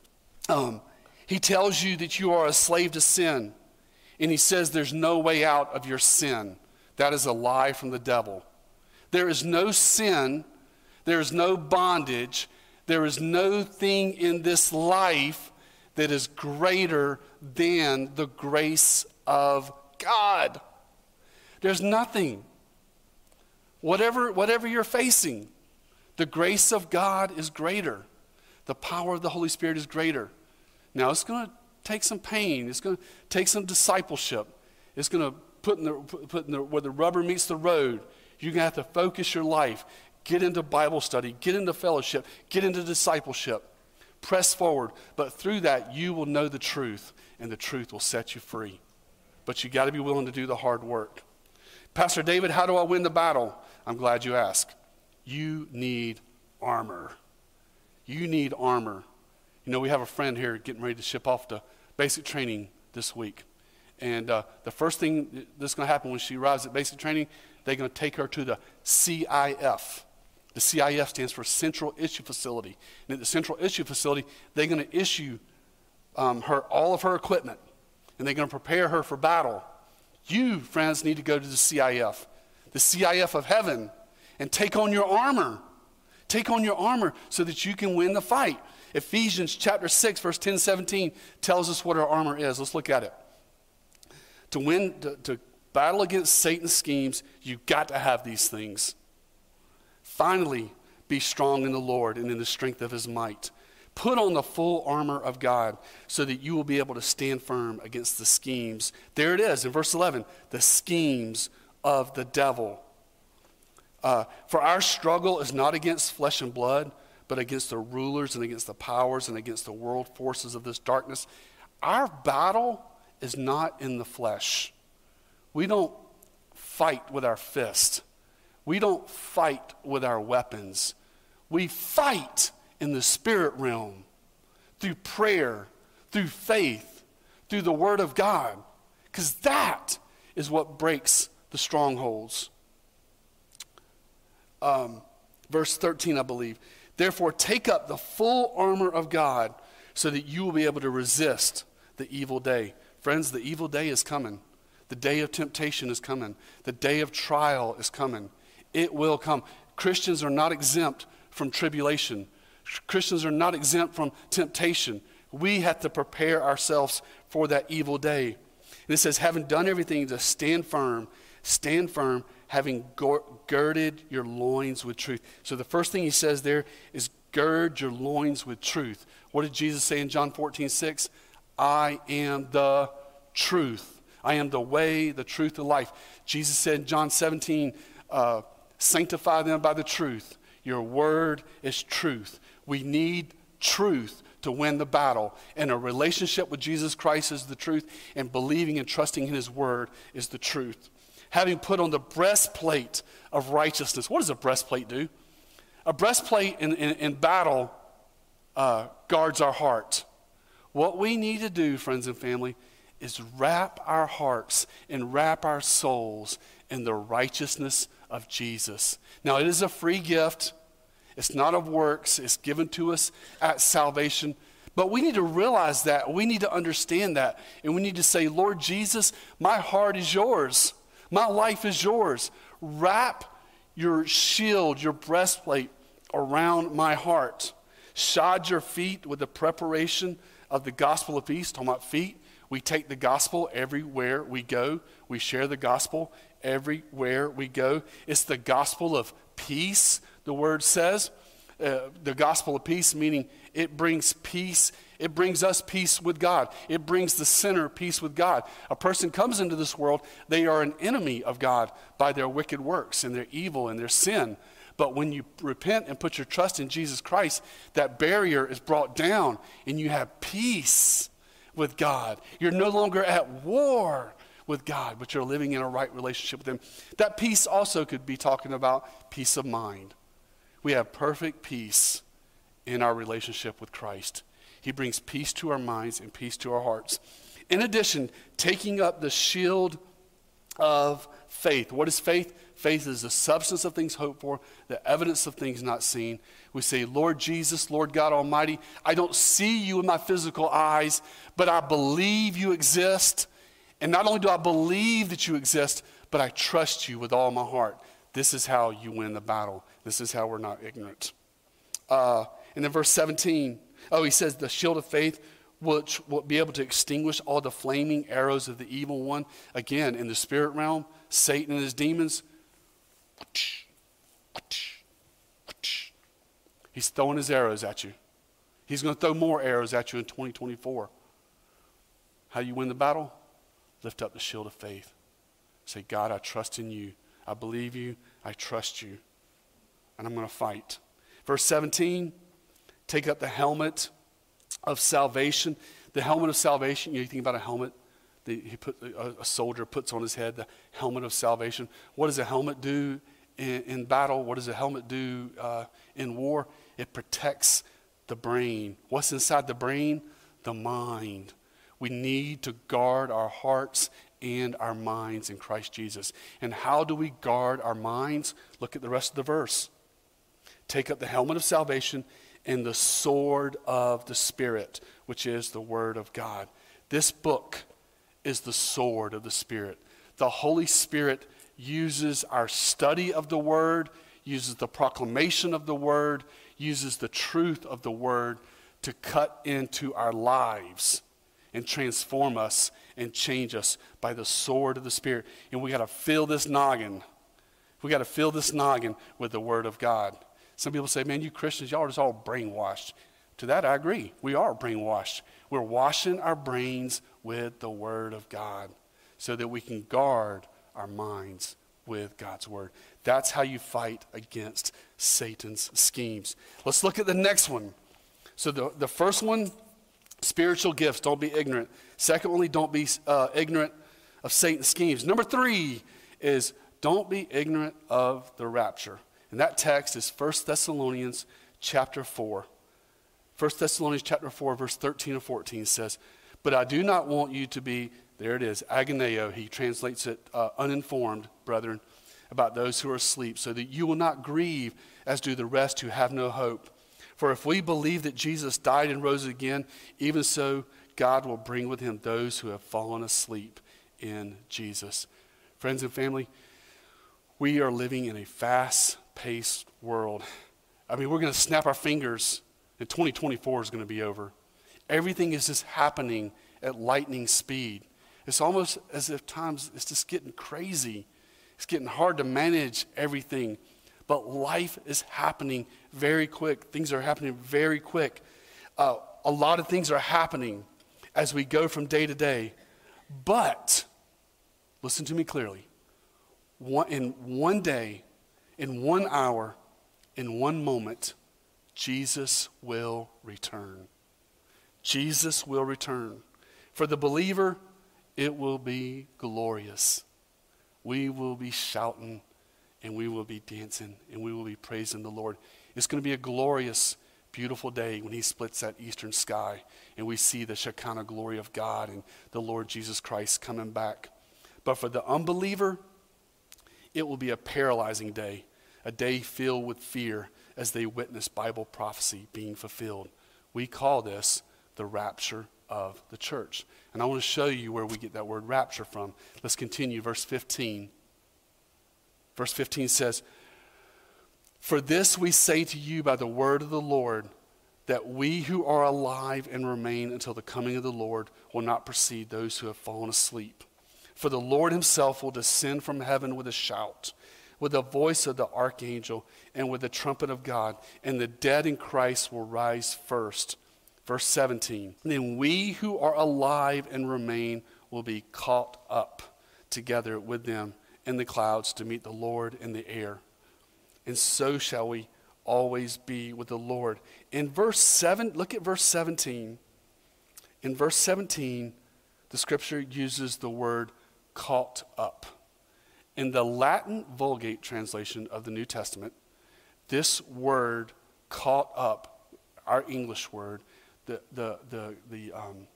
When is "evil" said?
152.14-152.38, 153.40-153.68, 167.68-167.98, 263.32-263.68, 318.68-319.04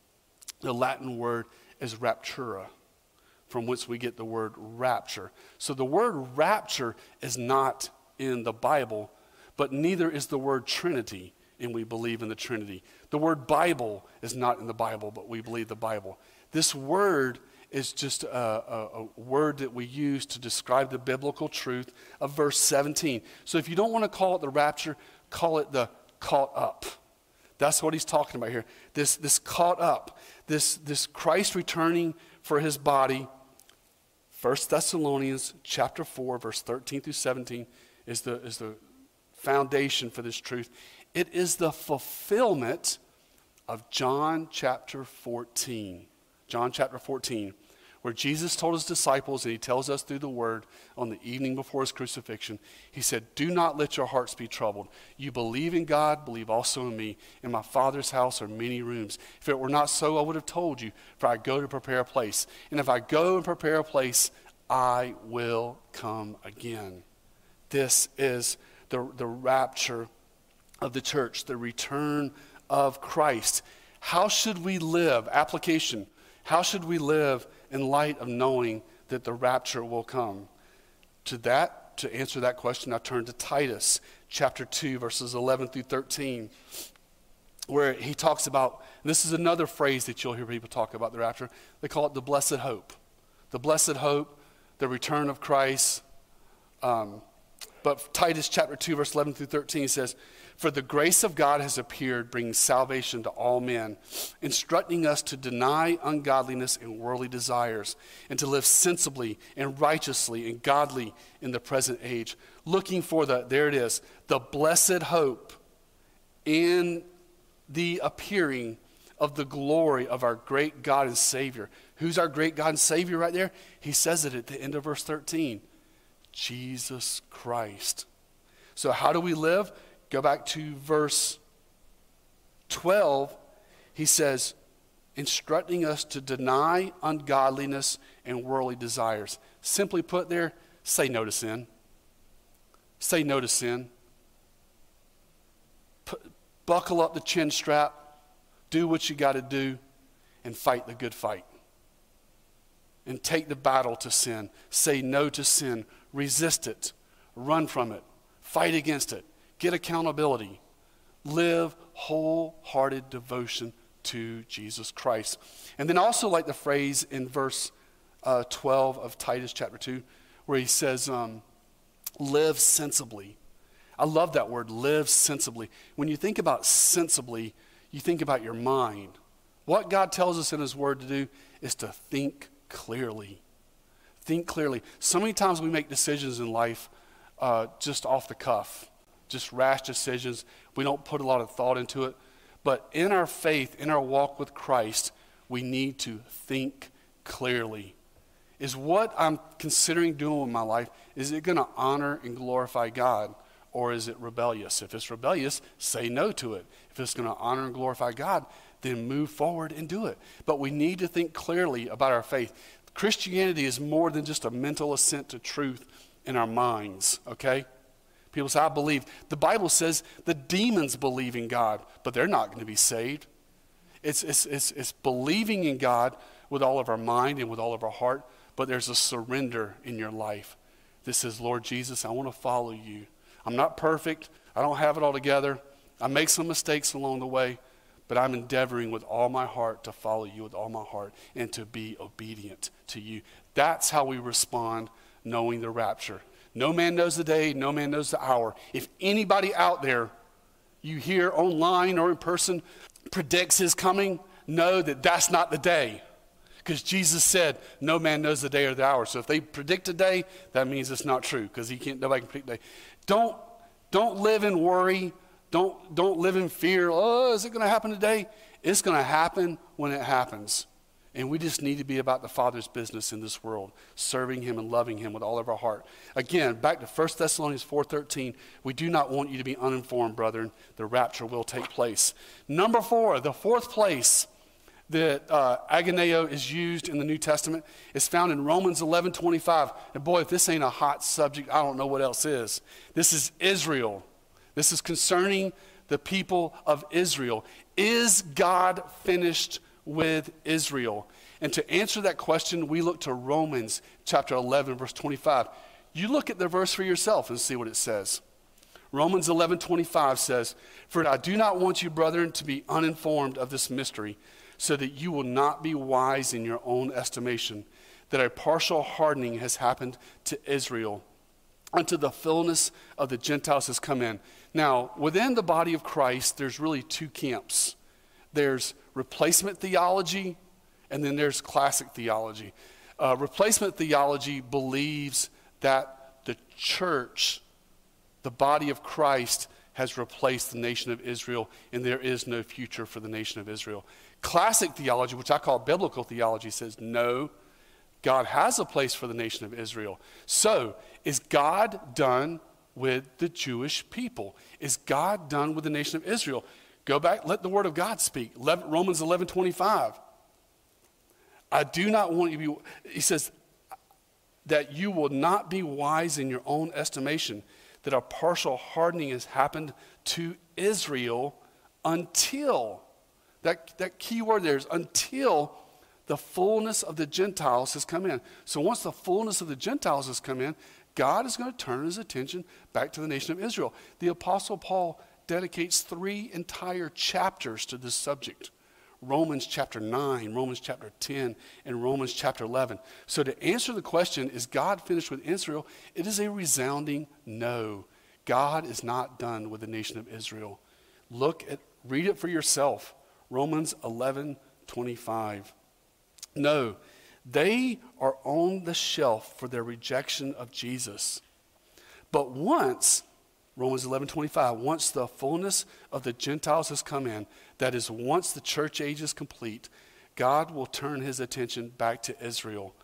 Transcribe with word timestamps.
the 0.60 0.72
Latin 0.72 1.18
word 1.18 1.46
is 1.80 1.94
raptura, 1.96 2.66
from 3.46 3.66
which 3.66 3.86
we 3.86 3.98
get 3.98 4.16
the 4.16 4.24
word 4.24 4.54
rapture. 4.56 5.30
So 5.58 5.74
the 5.74 5.84
word 5.84 6.14
rapture 6.34 6.96
is 7.20 7.38
not 7.38 7.90
in 8.18 8.42
the 8.42 8.52
Bible, 8.52 9.12
but 9.56 9.72
neither 9.72 10.10
is 10.10 10.26
the 10.26 10.38
word 10.38 10.66
Trinity, 10.66 11.34
and 11.60 11.74
we 11.74 11.84
believe 11.84 12.22
in 12.22 12.28
the 12.28 12.34
Trinity. 12.34 12.82
The 13.10 13.18
word 13.18 13.46
Bible 13.46 14.08
is 14.22 14.34
not 14.34 14.58
in 14.58 14.66
the 14.66 14.74
Bible, 14.74 15.10
but 15.10 15.28
we 15.28 15.42
believe 15.42 15.68
the 15.68 15.76
Bible. 15.76 16.18
This 16.52 16.74
word 16.74 17.38
is 17.70 17.92
just 17.92 18.24
a, 18.24 18.36
a, 18.36 18.88
a, 19.02 19.20
word 19.20 19.58
that 19.58 19.72
we 19.72 19.84
use 19.84 20.26
to 20.26 20.38
describe 20.38 20.90
the 20.90 20.98
biblical 20.98 21.48
truth 21.48 21.92
of 22.20 22.36
verse 22.36 22.58
17. 22.58 23.22
So 23.44 23.56
if 23.58 23.68
you 23.68 23.76
don't 23.76 23.92
want 23.92 24.04
to 24.04 24.10
call 24.10 24.36
it 24.36 24.42
the 24.42 24.48
rapture, 24.50 24.96
call 25.30 25.58
it 25.58 25.72
the 25.72 25.88
caught 26.20 26.52
up. 26.54 26.84
That's 27.62 27.80
what 27.80 27.92
he's 27.92 28.04
talking 28.04 28.40
about 28.40 28.50
here. 28.50 28.64
This, 28.94 29.14
this 29.14 29.38
caught 29.38 29.80
up, 29.80 30.18
this, 30.48 30.74
this 30.78 31.06
Christ 31.06 31.54
returning 31.54 32.14
for 32.42 32.58
his 32.58 32.76
body. 32.76 33.28
1 34.40 34.56
Thessalonians 34.68 35.54
chapter 35.62 36.04
4, 36.04 36.38
verse 36.38 36.60
13 36.60 37.02
through 37.02 37.12
17 37.12 37.66
is 38.04 38.22
the, 38.22 38.42
is 38.42 38.58
the 38.58 38.74
foundation 39.32 40.10
for 40.10 40.22
this 40.22 40.36
truth. 40.38 40.70
It 41.14 41.32
is 41.32 41.54
the 41.54 41.70
fulfillment 41.70 42.98
of 43.68 43.88
John 43.90 44.48
chapter 44.50 45.04
14. 45.04 46.06
John 46.48 46.72
chapter 46.72 46.98
14 46.98 47.54
where 48.02 48.12
Jesus 48.12 48.56
told 48.56 48.74
his 48.74 48.84
disciples, 48.84 49.44
and 49.44 49.52
he 49.52 49.58
tells 49.58 49.88
us 49.88 50.02
through 50.02 50.18
the 50.18 50.28
word 50.28 50.66
on 50.98 51.08
the 51.08 51.20
evening 51.22 51.54
before 51.54 51.82
his 51.82 51.92
crucifixion, 51.92 52.58
he 52.90 53.00
said, 53.00 53.24
Do 53.36 53.48
not 53.48 53.78
let 53.78 53.96
your 53.96 54.06
hearts 54.06 54.34
be 54.34 54.48
troubled. 54.48 54.88
You 55.16 55.30
believe 55.30 55.72
in 55.72 55.84
God, 55.84 56.24
believe 56.24 56.50
also 56.50 56.88
in 56.88 56.96
me. 56.96 57.16
In 57.44 57.52
my 57.52 57.62
Father's 57.62 58.10
house 58.10 58.42
are 58.42 58.48
many 58.48 58.82
rooms. 58.82 59.18
If 59.40 59.48
it 59.48 59.58
were 59.58 59.68
not 59.68 59.88
so, 59.88 60.18
I 60.18 60.22
would 60.22 60.34
have 60.34 60.46
told 60.46 60.80
you, 60.80 60.90
for 61.16 61.28
I 61.28 61.36
go 61.36 61.60
to 61.60 61.68
prepare 61.68 62.00
a 62.00 62.04
place. 62.04 62.48
And 62.72 62.80
if 62.80 62.88
I 62.88 62.98
go 62.98 63.36
and 63.36 63.44
prepare 63.44 63.76
a 63.76 63.84
place, 63.84 64.32
I 64.68 65.14
will 65.24 65.78
come 65.92 66.36
again. 66.44 67.04
This 67.70 68.08
is 68.18 68.56
the, 68.88 69.08
the 69.16 69.26
rapture 69.26 70.08
of 70.80 70.92
the 70.92 71.00
church, 71.00 71.44
the 71.44 71.56
return 71.56 72.32
of 72.68 73.00
Christ. 73.00 73.62
How 74.00 74.26
should 74.26 74.64
we 74.64 74.78
live? 74.78 75.28
Application. 75.30 76.08
How 76.44 76.62
should 76.62 76.84
we 76.84 76.98
live 76.98 77.46
in 77.72 77.88
light 77.88 78.18
of 78.18 78.28
knowing 78.28 78.82
that 79.08 79.24
the 79.24 79.32
rapture 79.32 79.84
will 79.84 80.04
come? 80.04 80.48
To 81.26 81.38
that, 81.38 81.96
to 81.98 82.14
answer 82.14 82.40
that 82.40 82.56
question, 82.56 82.92
I 82.92 82.98
turn 82.98 83.24
to 83.24 83.32
Titus 83.32 84.00
chapter 84.28 84.64
2, 84.64 84.98
verses 84.98 85.34
11 85.34 85.68
through 85.68 85.82
13, 85.82 86.50
where 87.66 87.92
he 87.92 88.14
talks 88.14 88.46
about, 88.46 88.84
this 89.04 89.24
is 89.24 89.32
another 89.32 89.66
phrase 89.66 90.04
that 90.06 90.22
you'll 90.22 90.34
hear 90.34 90.46
people 90.46 90.68
talk 90.68 90.94
about 90.94 91.12
the 91.12 91.18
rapture. 91.18 91.50
They 91.80 91.88
call 91.88 92.06
it 92.06 92.14
the 92.14 92.22
blessed 92.22 92.56
hope. 92.56 92.92
The 93.50 93.58
blessed 93.58 93.96
hope, 93.96 94.38
the 94.78 94.88
return 94.88 95.28
of 95.28 95.40
Christ. 95.40 96.02
Um, 96.82 97.22
but 97.82 98.12
Titus 98.12 98.48
chapter 98.48 98.76
2, 98.76 98.96
verse 98.96 99.14
11 99.14 99.34
through 99.34 99.46
13 99.46 99.88
says, 99.88 100.16
for 100.62 100.70
the 100.70 100.80
grace 100.80 101.24
of 101.24 101.34
God 101.34 101.60
has 101.60 101.76
appeared, 101.76 102.30
bringing 102.30 102.52
salvation 102.52 103.24
to 103.24 103.30
all 103.30 103.58
men, 103.58 103.96
instructing 104.40 105.04
us 105.04 105.20
to 105.22 105.36
deny 105.36 105.98
ungodliness 106.04 106.78
and 106.80 107.00
worldly 107.00 107.26
desires, 107.26 107.96
and 108.30 108.38
to 108.38 108.46
live 108.46 108.64
sensibly 108.64 109.40
and 109.56 109.80
righteously 109.80 110.48
and 110.48 110.62
godly 110.62 111.12
in 111.40 111.50
the 111.50 111.58
present 111.58 111.98
age, 112.00 112.36
looking 112.64 113.02
for 113.02 113.26
the, 113.26 113.44
there 113.48 113.66
it 113.66 113.74
is, 113.74 114.02
the 114.28 114.38
blessed 114.38 115.02
hope 115.02 115.52
in 116.44 117.02
the 117.68 118.00
appearing 118.04 118.78
of 119.18 119.34
the 119.34 119.44
glory 119.44 120.06
of 120.06 120.22
our 120.22 120.36
great 120.36 120.84
God 120.84 121.08
and 121.08 121.18
Savior. 121.18 121.70
Who's 121.96 122.18
our 122.18 122.28
great 122.28 122.54
God 122.54 122.68
and 122.68 122.78
Savior 122.78 123.18
right 123.18 123.32
there? 123.32 123.50
He 123.80 123.90
says 123.90 124.24
it 124.24 124.32
at 124.32 124.46
the 124.46 124.62
end 124.62 124.76
of 124.76 124.84
verse 124.84 125.02
13 125.02 125.60
Jesus 126.30 127.20
Christ. 127.30 128.06
So, 128.76 128.92
how 128.92 129.12
do 129.12 129.20
we 129.20 129.34
live? 129.34 129.72
Go 130.12 130.20
back 130.20 130.44
to 130.44 130.74
verse 130.74 131.38
12. 132.68 133.34
He 133.94 134.04
says, 134.04 134.52
instructing 135.16 135.86
us 135.86 136.04
to 136.04 136.20
deny 136.20 136.92
ungodliness 137.02 137.98
and 138.26 138.44
worldly 138.44 138.76
desires. 138.76 139.38
Simply 139.62 140.02
put 140.02 140.28
there, 140.28 140.52
say 140.84 141.08
no 141.08 141.24
to 141.24 141.32
sin. 141.32 141.66
Say 142.98 143.22
no 143.22 143.40
to 143.40 143.48
sin. 143.48 143.88
P- 146.04 146.18
buckle 146.66 147.00
up 147.00 147.14
the 147.14 147.20
chin 147.20 147.50
strap, 147.50 147.94
do 148.68 148.86
what 148.86 149.08
you 149.08 149.16
got 149.16 149.32
to 149.32 149.40
do, 149.40 149.78
and 150.44 150.54
fight 150.54 150.86
the 150.86 150.94
good 150.94 151.14
fight. 151.14 151.46
and 153.06 153.22
take 153.22 153.48
the 153.48 153.56
battle 153.56 153.96
to 153.96 154.10
sin. 154.10 154.50
Say 154.68 155.00
no 155.00 155.30
to 155.30 155.42
sin. 155.42 155.86
Resist 156.12 156.66
it. 156.66 156.92
Run 157.34 157.66
from 157.66 157.92
it. 157.92 158.04
Fight 158.42 158.74
against 158.74 159.14
it. 159.14 159.24
Get 159.62 159.74
accountability. 159.74 160.60
Live 161.24 161.76
wholehearted 161.92 163.08
devotion 163.10 163.72
to 164.02 164.42
Jesus 164.48 164.90
Christ. 164.90 165.38
And 165.78 165.88
then 165.88 165.96
also, 165.96 166.28
like 166.28 166.46
the 166.46 166.52
phrase 166.52 167.06
in 167.12 167.28
verse 167.28 167.70
uh, 168.24 168.42
12 168.50 168.98
of 168.98 169.16
Titus 169.18 169.52
chapter 169.52 169.78
2, 169.78 170.02
where 170.46 170.58
he 170.58 170.64
says, 170.64 171.08
um, 171.08 171.42
live 172.18 172.58
sensibly. 172.58 173.36
I 173.96 174.04
love 174.04 174.32
that 174.32 174.50
word, 174.50 174.68
live 174.68 175.08
sensibly. 175.08 175.70
When 175.94 176.08
you 176.08 176.16
think 176.16 176.40
about 176.40 176.66
sensibly, 176.66 177.54
you 177.92 178.00
think 178.00 178.20
about 178.20 178.42
your 178.42 178.54
mind. 178.54 179.10
What 179.64 179.88
God 179.88 180.10
tells 180.10 180.40
us 180.40 180.52
in 180.52 180.58
His 180.58 180.74
Word 180.74 180.98
to 180.98 181.06
do 181.06 181.28
is 181.60 181.76
to 181.76 181.86
think 181.86 182.48
clearly. 182.68 183.40
Think 184.22 184.48
clearly. 184.48 184.82
So 184.98 185.20
many 185.20 185.32
times 185.32 185.60
we 185.60 185.70
make 185.70 185.88
decisions 185.88 186.40
in 186.40 186.50
life 186.50 186.90
uh, 187.40 187.68
just 187.78 188.04
off 188.04 188.26
the 188.26 188.34
cuff, 188.34 188.90
just 189.32 189.52
rash 189.52 189.82
decisions. 189.82 190.44
We 190.76 190.84
don't 190.84 191.04
put 191.04 191.20
a 191.20 191.26
lot 191.26 191.40
of 191.40 191.50
thought 191.50 191.78
into 191.78 192.04
it. 192.04 192.16
But 192.64 192.88
in 192.92 193.10
our 193.10 193.26
faith, 193.26 193.74
in 193.80 193.90
our 193.90 194.00
walk 194.00 194.38
with 194.38 194.54
Christ, 194.54 195.12
we 195.48 195.62
need 195.62 195.98
to 196.00 196.20
think 196.28 196.90
clearly. 197.24 197.94
Is 198.60 198.76
what 198.76 199.12
I'm 199.18 199.40
considering 199.58 200.14
doing 200.14 200.42
with 200.42 200.50
my 200.50 200.62
life, 200.62 200.88
is 201.16 201.32
it 201.32 201.42
going 201.42 201.58
to 201.58 201.66
honor 201.76 202.20
and 202.22 202.36
glorify 202.36 202.90
God? 202.90 203.34
Or 203.72 203.92
is 203.92 204.06
it 204.06 204.16
rebellious? 204.20 204.82
If 204.82 204.94
it's 204.94 205.10
rebellious, 205.10 205.62
say 205.78 206.08
no 206.08 206.30
to 206.32 206.54
it. 206.54 206.66
If 206.90 207.00
it's 207.00 207.14
going 207.14 207.28
to 207.28 207.34
honor 207.36 207.64
and 207.64 207.74
glorify 207.74 208.12
God, 208.12 208.44
then 208.82 209.08
move 209.08 209.30
forward 209.30 209.72
and 209.72 209.88
do 209.88 210.06
it. 210.06 210.18
But 210.44 210.60
we 210.60 210.70
need 210.70 210.98
to 210.98 211.08
think 211.08 211.32
clearly 211.32 211.88
about 211.88 212.12
our 212.12 212.22
faith. 212.22 212.52
Christianity 212.94 213.64
is 213.64 213.80
more 213.80 214.10
than 214.10 214.24
just 214.24 214.44
a 214.44 214.50
mental 214.50 214.92
assent 214.92 215.30
to 215.30 215.38
truth 215.38 215.86
in 216.26 216.36
our 216.36 216.46
minds, 216.46 217.18
okay? 217.26 217.64
People 218.32 218.48
say, 218.48 218.60
I 218.60 218.68
believe. 218.68 219.04
The 219.28 219.36
Bible 219.36 219.68
says 219.68 220.02
the 220.24 220.34
demons 220.34 220.96
believe 220.96 221.36
in 221.36 221.48
God, 221.48 221.82
but 222.02 222.14
they're 222.14 222.26
not 222.26 222.48
going 222.48 222.60
to 222.60 222.66
be 222.66 222.74
saved. 222.74 223.26
It's, 224.02 224.24
it's, 224.24 224.46
it's, 224.46 224.72
it's 224.72 224.92
believing 224.92 225.64
in 225.64 225.78
God 225.78 226.16
with 226.50 226.62
all 226.62 226.78
of 226.78 226.88
our 226.88 226.96
mind 226.96 227.38
and 227.38 227.48
with 227.48 227.60
all 227.60 227.72
of 227.72 227.82
our 227.82 227.90
heart, 227.90 228.24
but 228.56 228.68
there's 228.68 228.88
a 228.88 228.94
surrender 228.94 229.74
in 229.84 229.98
your 229.98 230.10
life. 230.10 230.56
This 231.04 231.18
says, 231.18 231.40
Lord 231.40 231.64
Jesus, 231.64 232.04
I 232.04 232.10
want 232.10 232.28
to 232.28 232.38
follow 232.38 232.72
you. 232.72 233.06
I'm 233.44 233.56
not 233.56 233.76
perfect. 233.76 234.28
I 234.54 234.62
don't 234.62 234.76
have 234.76 234.96
it 234.96 235.02
all 235.02 235.12
together. 235.12 235.58
I 236.00 236.08
make 236.08 236.28
some 236.28 236.48
mistakes 236.48 236.94
along 236.94 237.20
the 237.20 237.26
way, 237.26 237.58
but 238.08 238.18
I'm 238.18 238.34
endeavoring 238.34 238.90
with 238.90 239.04
all 239.04 239.28
my 239.28 239.46
heart 239.46 239.84
to 239.84 239.92
follow 239.92 240.24
you 240.24 240.42
with 240.42 240.54
all 240.54 240.68
my 240.68 240.82
heart 240.82 241.14
and 241.34 241.52
to 241.52 241.64
be 241.64 241.96
obedient 242.00 242.70
to 242.88 243.00
you. 243.00 243.22
That's 243.54 243.90
how 243.90 244.04
we 244.04 244.18
respond 244.18 244.90
knowing 245.24 245.60
the 245.60 245.70
rapture. 245.70 246.22
No 246.54 246.72
man 246.72 246.94
knows 246.94 247.16
the 247.16 247.24
day, 247.24 247.54
no 247.54 247.72
man 247.72 247.90
knows 247.90 248.10
the 248.10 248.22
hour. 248.22 248.54
If 248.72 248.88
anybody 249.00 249.54
out 249.54 249.82
there 249.82 250.10
you 250.82 250.98
hear 250.98 251.30
online 251.32 251.98
or 251.98 252.10
in 252.10 252.16
person 252.16 252.62
predicts 253.10 253.58
his 253.58 253.74
coming, 253.74 254.20
know 254.46 254.82
that 254.82 255.02
that's 255.02 255.30
not 255.30 255.50
the 255.50 255.58
day. 255.58 256.02
Because 256.58 256.82
Jesus 256.82 257.24
said, 257.24 257.58
no 257.80 257.98
man 257.98 258.22
knows 258.22 258.40
the 258.40 258.48
day 258.48 258.66
or 258.66 258.74
the 258.74 258.84
hour. 258.84 259.06
So 259.06 259.18
if 259.18 259.26
they 259.26 259.40
predict 259.40 259.88
a 259.88 259.92
day, 259.92 260.24
that 260.52 260.68
means 260.68 260.90
it's 260.90 261.04
not 261.04 261.22
true 261.22 261.42
because 261.42 261.68
he 261.68 261.76
can't, 261.76 262.00
nobody 262.00 262.20
can 262.20 262.28
predict 262.28 262.50
a 262.50 262.52
day. 262.54 262.62
Don't, 263.06 263.36
don't 263.90 264.18
live 264.18 264.44
in 264.44 264.60
worry. 264.60 265.12
Don't, 265.50 265.94
don't 265.94 266.18
live 266.18 266.36
in 266.36 266.48
fear. 266.48 266.88
Oh, 266.92 267.32
is 267.32 267.44
it 267.44 267.50
going 267.50 267.62
to 267.62 267.68
happen 267.68 267.90
today? 267.90 268.28
It's 268.62 268.80
going 268.80 268.96
to 268.96 269.02
happen 269.02 269.58
when 269.76 269.92
it 269.92 270.02
happens. 270.02 270.66
And 271.14 271.28
we 271.28 271.38
just 271.38 271.60
need 271.60 271.76
to 271.76 271.84
be 271.84 271.98
about 271.98 272.22
the 272.22 272.28
Father's 272.28 272.66
business 272.66 273.12
in 273.12 273.20
this 273.20 273.44
world, 273.44 273.72
serving 273.94 274.42
Him 274.42 274.58
and 274.58 274.70
loving 274.70 274.96
Him 274.96 275.12
with 275.12 275.22
all 275.22 275.38
of 275.38 275.48
our 275.48 275.56
heart. 275.56 275.84
Again, 276.16 276.54
back 276.54 276.80
to 276.80 276.86
1 276.86 277.08
Thessalonians 277.18 277.64
4.13, 277.64 278.34
we 278.64 278.72
do 278.72 278.88
not 278.88 279.10
want 279.10 279.28
you 279.28 279.36
to 279.36 279.44
be 279.44 279.56
uninformed, 279.56 280.16
brethren. 280.16 280.52
The 280.76 280.86
rapture 280.86 281.26
will 281.26 281.44
take 281.44 281.68
place. 281.68 282.14
Number 282.48 282.80
four, 282.80 283.20
the 283.20 283.32
fourth 283.32 283.70
place 283.70 284.26
that 284.88 285.30
uh, 285.30 285.58
agoneo 285.70 286.30
is 286.30 286.52
used 286.52 286.88
in 286.88 286.98
the 286.98 287.04
New 287.04 287.18
Testament 287.18 287.64
is 287.92 288.08
found 288.08 288.32
in 288.32 288.44
Romans 288.44 288.80
11.25. 288.80 289.74
And 289.94 290.04
boy, 290.04 290.20
if 290.20 290.28
this 290.28 290.48
ain't 290.48 290.64
a 290.64 290.70
hot 290.70 291.04
subject, 291.04 291.50
I 291.50 291.62
don't 291.62 291.76
know 291.76 291.86
what 291.86 292.00
else 292.00 292.24
is. 292.24 292.62
This 292.94 293.12
is 293.12 293.32
Israel. 293.38 294.04
This 294.54 294.72
is 294.72 294.80
concerning 294.80 295.52
the 295.88 295.98
people 295.98 296.54
of 296.66 296.84
Israel. 296.90 297.44
Is 297.76 298.22
God 298.34 298.82
finished 299.02 299.60
with 299.84 300.32
Israel? 300.44 301.08
And 301.40 301.52
to 301.52 301.68
answer 301.70 302.00
that 302.02 302.16
question, 302.16 302.68
we 302.68 302.82
look 302.82 303.00
to 303.00 303.12
Romans 303.12 303.82
chapter 304.04 304.34
11, 304.34 304.76
verse 304.76 304.92
25. 304.92 305.48
You 305.92 306.08
look 306.08 306.30
at 306.30 306.38
the 306.38 306.48
verse 306.48 306.72
for 306.72 306.82
yourself 306.82 307.30
and 307.30 307.40
see 307.40 307.56
what 307.56 307.68
it 307.68 307.76
says. 307.76 308.20
Romans 308.92 309.28
11, 309.28 309.58
25 309.58 310.18
says, 310.18 310.54
For 310.88 311.06
I 311.06 311.16
do 311.16 311.36
not 311.36 311.58
want 311.58 311.82
you, 311.82 311.90
brethren, 311.90 312.30
to 312.32 312.44
be 312.44 312.64
uninformed 312.68 313.38
of 313.38 313.50
this 313.50 313.70
mystery, 313.70 314.18
so 314.58 314.76
that 314.76 314.92
you 314.92 315.10
will 315.10 315.24
not 315.24 315.62
be 315.62 315.74
wise 315.74 316.34
in 316.34 316.44
your 316.44 316.60
own 316.64 316.92
estimation, 316.92 317.64
that 318.10 318.20
a 318.20 318.30
partial 318.30 318.82
hardening 318.82 319.38
has 319.38 319.56
happened 319.56 319.96
to 320.24 320.38
Israel 320.50 321.02
until 321.72 321.98
the 321.98 322.10
fullness 322.10 322.70
of 322.98 323.08
the 323.08 323.16
Gentiles 323.16 323.66
has 323.66 323.80
come 323.80 324.02
in. 324.02 324.20
Now, 324.52 324.92
within 324.98 325.34
the 325.34 325.42
body 325.42 325.72
of 325.72 325.82
Christ, 325.82 326.36
there's 326.36 326.60
really 326.60 326.82
two 326.82 327.08
camps 327.08 327.76
there's 328.32 328.74
replacement 328.94 329.58
theology, 329.58 330.36
and 330.90 331.04
then 331.04 331.16
there's 331.16 331.40
classic 331.40 331.88
theology. 331.94 332.52
Uh, 332.98 333.16
replacement 333.18 333.76
theology 333.76 334.40
believes 334.40 335.30
that 335.60 336.20
the 336.24 336.36
church, 336.56 337.42
the 338.22 338.30
body 338.30 338.70
of 338.70 338.82
Christ, 338.82 339.48
has 339.74 339.96
replaced 339.96 340.52
the 340.52 340.58
nation 340.58 340.92
of 340.92 341.00
Israel, 341.00 341.48
and 341.72 341.84
there 341.84 341.98
is 341.98 342.26
no 342.26 342.42
future 342.42 342.86
for 342.86 343.00
the 343.00 343.08
nation 343.08 343.40
of 343.40 343.48
Israel. 343.48 343.86
Classic 344.20 344.70
theology, 344.72 345.16
which 345.16 345.30
I 345.30 345.38
call 345.38 345.58
biblical 345.58 346.04
theology, 346.04 346.50
says 346.50 346.80
no, 346.80 347.30
God 348.02 348.26
has 348.26 348.58
a 348.58 348.64
place 348.64 348.94
for 348.94 349.06
the 349.06 349.14
nation 349.14 349.46
of 349.46 349.54
Israel. 349.54 350.00
So, 350.26 350.76
is 351.04 351.18
God 351.18 351.94
done 351.94 352.40
with 352.74 353.18
the 353.18 353.28
Jewish 353.28 353.88
people? 353.90 354.36
Is 354.60 354.76
God 354.76 355.28
done 355.28 355.54
with 355.54 355.64
the 355.64 355.70
nation 355.70 355.96
of 355.96 356.06
Israel? 356.06 356.44
Go 356.84 356.98
back, 356.98 357.26
let 357.26 357.42
the 357.42 357.48
word 357.48 357.66
of 357.66 357.74
God 357.74 358.00
speak. 358.00 358.32
Romans 358.36 359.00
11 359.00 359.26
25. 359.26 360.00
I 361.50 361.64
do 361.64 361.90
not 361.90 362.12
want 362.12 362.32
you 362.32 362.38
to 362.38 362.54
be, 362.54 362.90
he 362.90 363.00
says, 363.00 363.30
that 364.46 364.72
you 364.72 364.90
will 364.90 365.10
not 365.10 365.50
be 365.50 365.62
wise 365.62 366.18
in 366.18 366.28
your 366.28 366.42
own 366.46 366.72
estimation, 366.74 367.42
that 367.82 367.92
a 367.92 368.00
partial 368.00 368.56
hardening 368.56 369.10
has 369.10 369.26
happened 369.26 369.72
to 370.04 370.34
Israel 370.56 371.36
until, 371.84 372.82
that, 373.42 373.76
that 373.78 373.98
key 373.98 374.22
word 374.22 374.42
there 374.42 374.56
is 374.56 374.66
until 374.72 375.52
the 376.06 376.16
fullness 376.16 376.82
of 376.82 376.96
the 376.96 377.06
Gentiles 377.06 377.74
has 377.74 377.84
come 377.84 378.06
in. 378.06 378.20
So 378.44 378.60
once 378.60 378.82
the 378.82 378.92
fullness 378.92 379.40
of 379.40 379.48
the 379.48 379.56
Gentiles 379.56 380.08
has 380.08 380.20
come 380.20 380.40
in, 380.40 380.56
God 380.94 381.26
is 381.26 381.36
going 381.36 381.50
to 381.50 381.56
turn 381.56 381.84
his 381.84 381.98
attention 381.98 382.44
back 382.72 382.92
to 382.92 383.00
the 383.00 383.08
nation 383.08 383.32
of 383.32 383.42
Israel. 383.42 383.72
The 383.98 384.08
Apostle 384.08 384.58
Paul 384.58 385.00
dedicates 385.32 385.80
three 385.80 386.28
entire 386.34 386.90
chapters 386.90 387.64
to 387.64 387.78
this 387.78 387.94
subject 387.94 388.50
Romans 389.00 389.46
chapter 389.46 389.80
9, 389.80 390.34
Romans 390.34 390.60
chapter 390.60 390.92
10, 391.00 391.34
and 391.64 391.82
Romans 391.82 392.12
chapter 392.12 392.44
11. 392.44 392.78
So, 393.06 393.22
to 393.22 393.42
answer 393.42 393.72
the 393.72 393.80
question, 393.80 394.28
is 394.28 394.44
God 394.44 394.82
finished 394.82 395.10
with 395.10 395.26
Israel? 395.26 395.66
It 395.94 396.06
is 396.06 396.20
a 396.20 396.30
resounding 396.30 397.06
no. 397.24 397.86
God 398.26 398.66
is 398.66 398.84
not 398.84 399.18
done 399.18 399.48
with 399.48 399.62
the 399.62 399.66
nation 399.66 399.98
of 399.98 400.06
Israel. 400.06 400.60
Look 401.10 401.44
at, 401.50 401.58
read 401.82 402.06
it 402.06 402.18
for 402.18 402.28
yourself. 402.28 402.94
Romans 403.30 403.74
11, 403.82 404.36
25. 404.66 405.54
No, 406.36 406.76
they 407.24 407.80
are 407.98 408.18
on 408.22 408.64
the 408.64 408.74
shelf 408.74 409.34
for 409.38 409.48
their 409.48 409.64
rejection 409.64 410.34
of 410.34 410.52
Jesus. 410.52 411.22
But 412.12 412.32
once, 412.32 413.02
Romans 413.56 413.84
11 413.84 414.08
25, 414.08 414.58
once 414.58 414.90
the 414.90 415.06
fullness 415.06 415.66
of 415.90 416.04
the 416.04 416.12
Gentiles 416.12 416.70
has 416.70 416.82
come 416.82 417.06
in, 417.06 417.26
that 417.58 417.74
is, 417.74 417.90
once 417.90 418.32
the 418.32 418.40
church 418.40 418.80
age 418.80 419.02
is 419.02 419.12
complete, 419.12 419.68
God 420.16 420.50
will 420.50 420.66
turn 420.66 421.00
his 421.00 421.20
attention 421.20 421.68
back 421.76 422.02
to 422.04 422.24
Israel. 422.24 422.74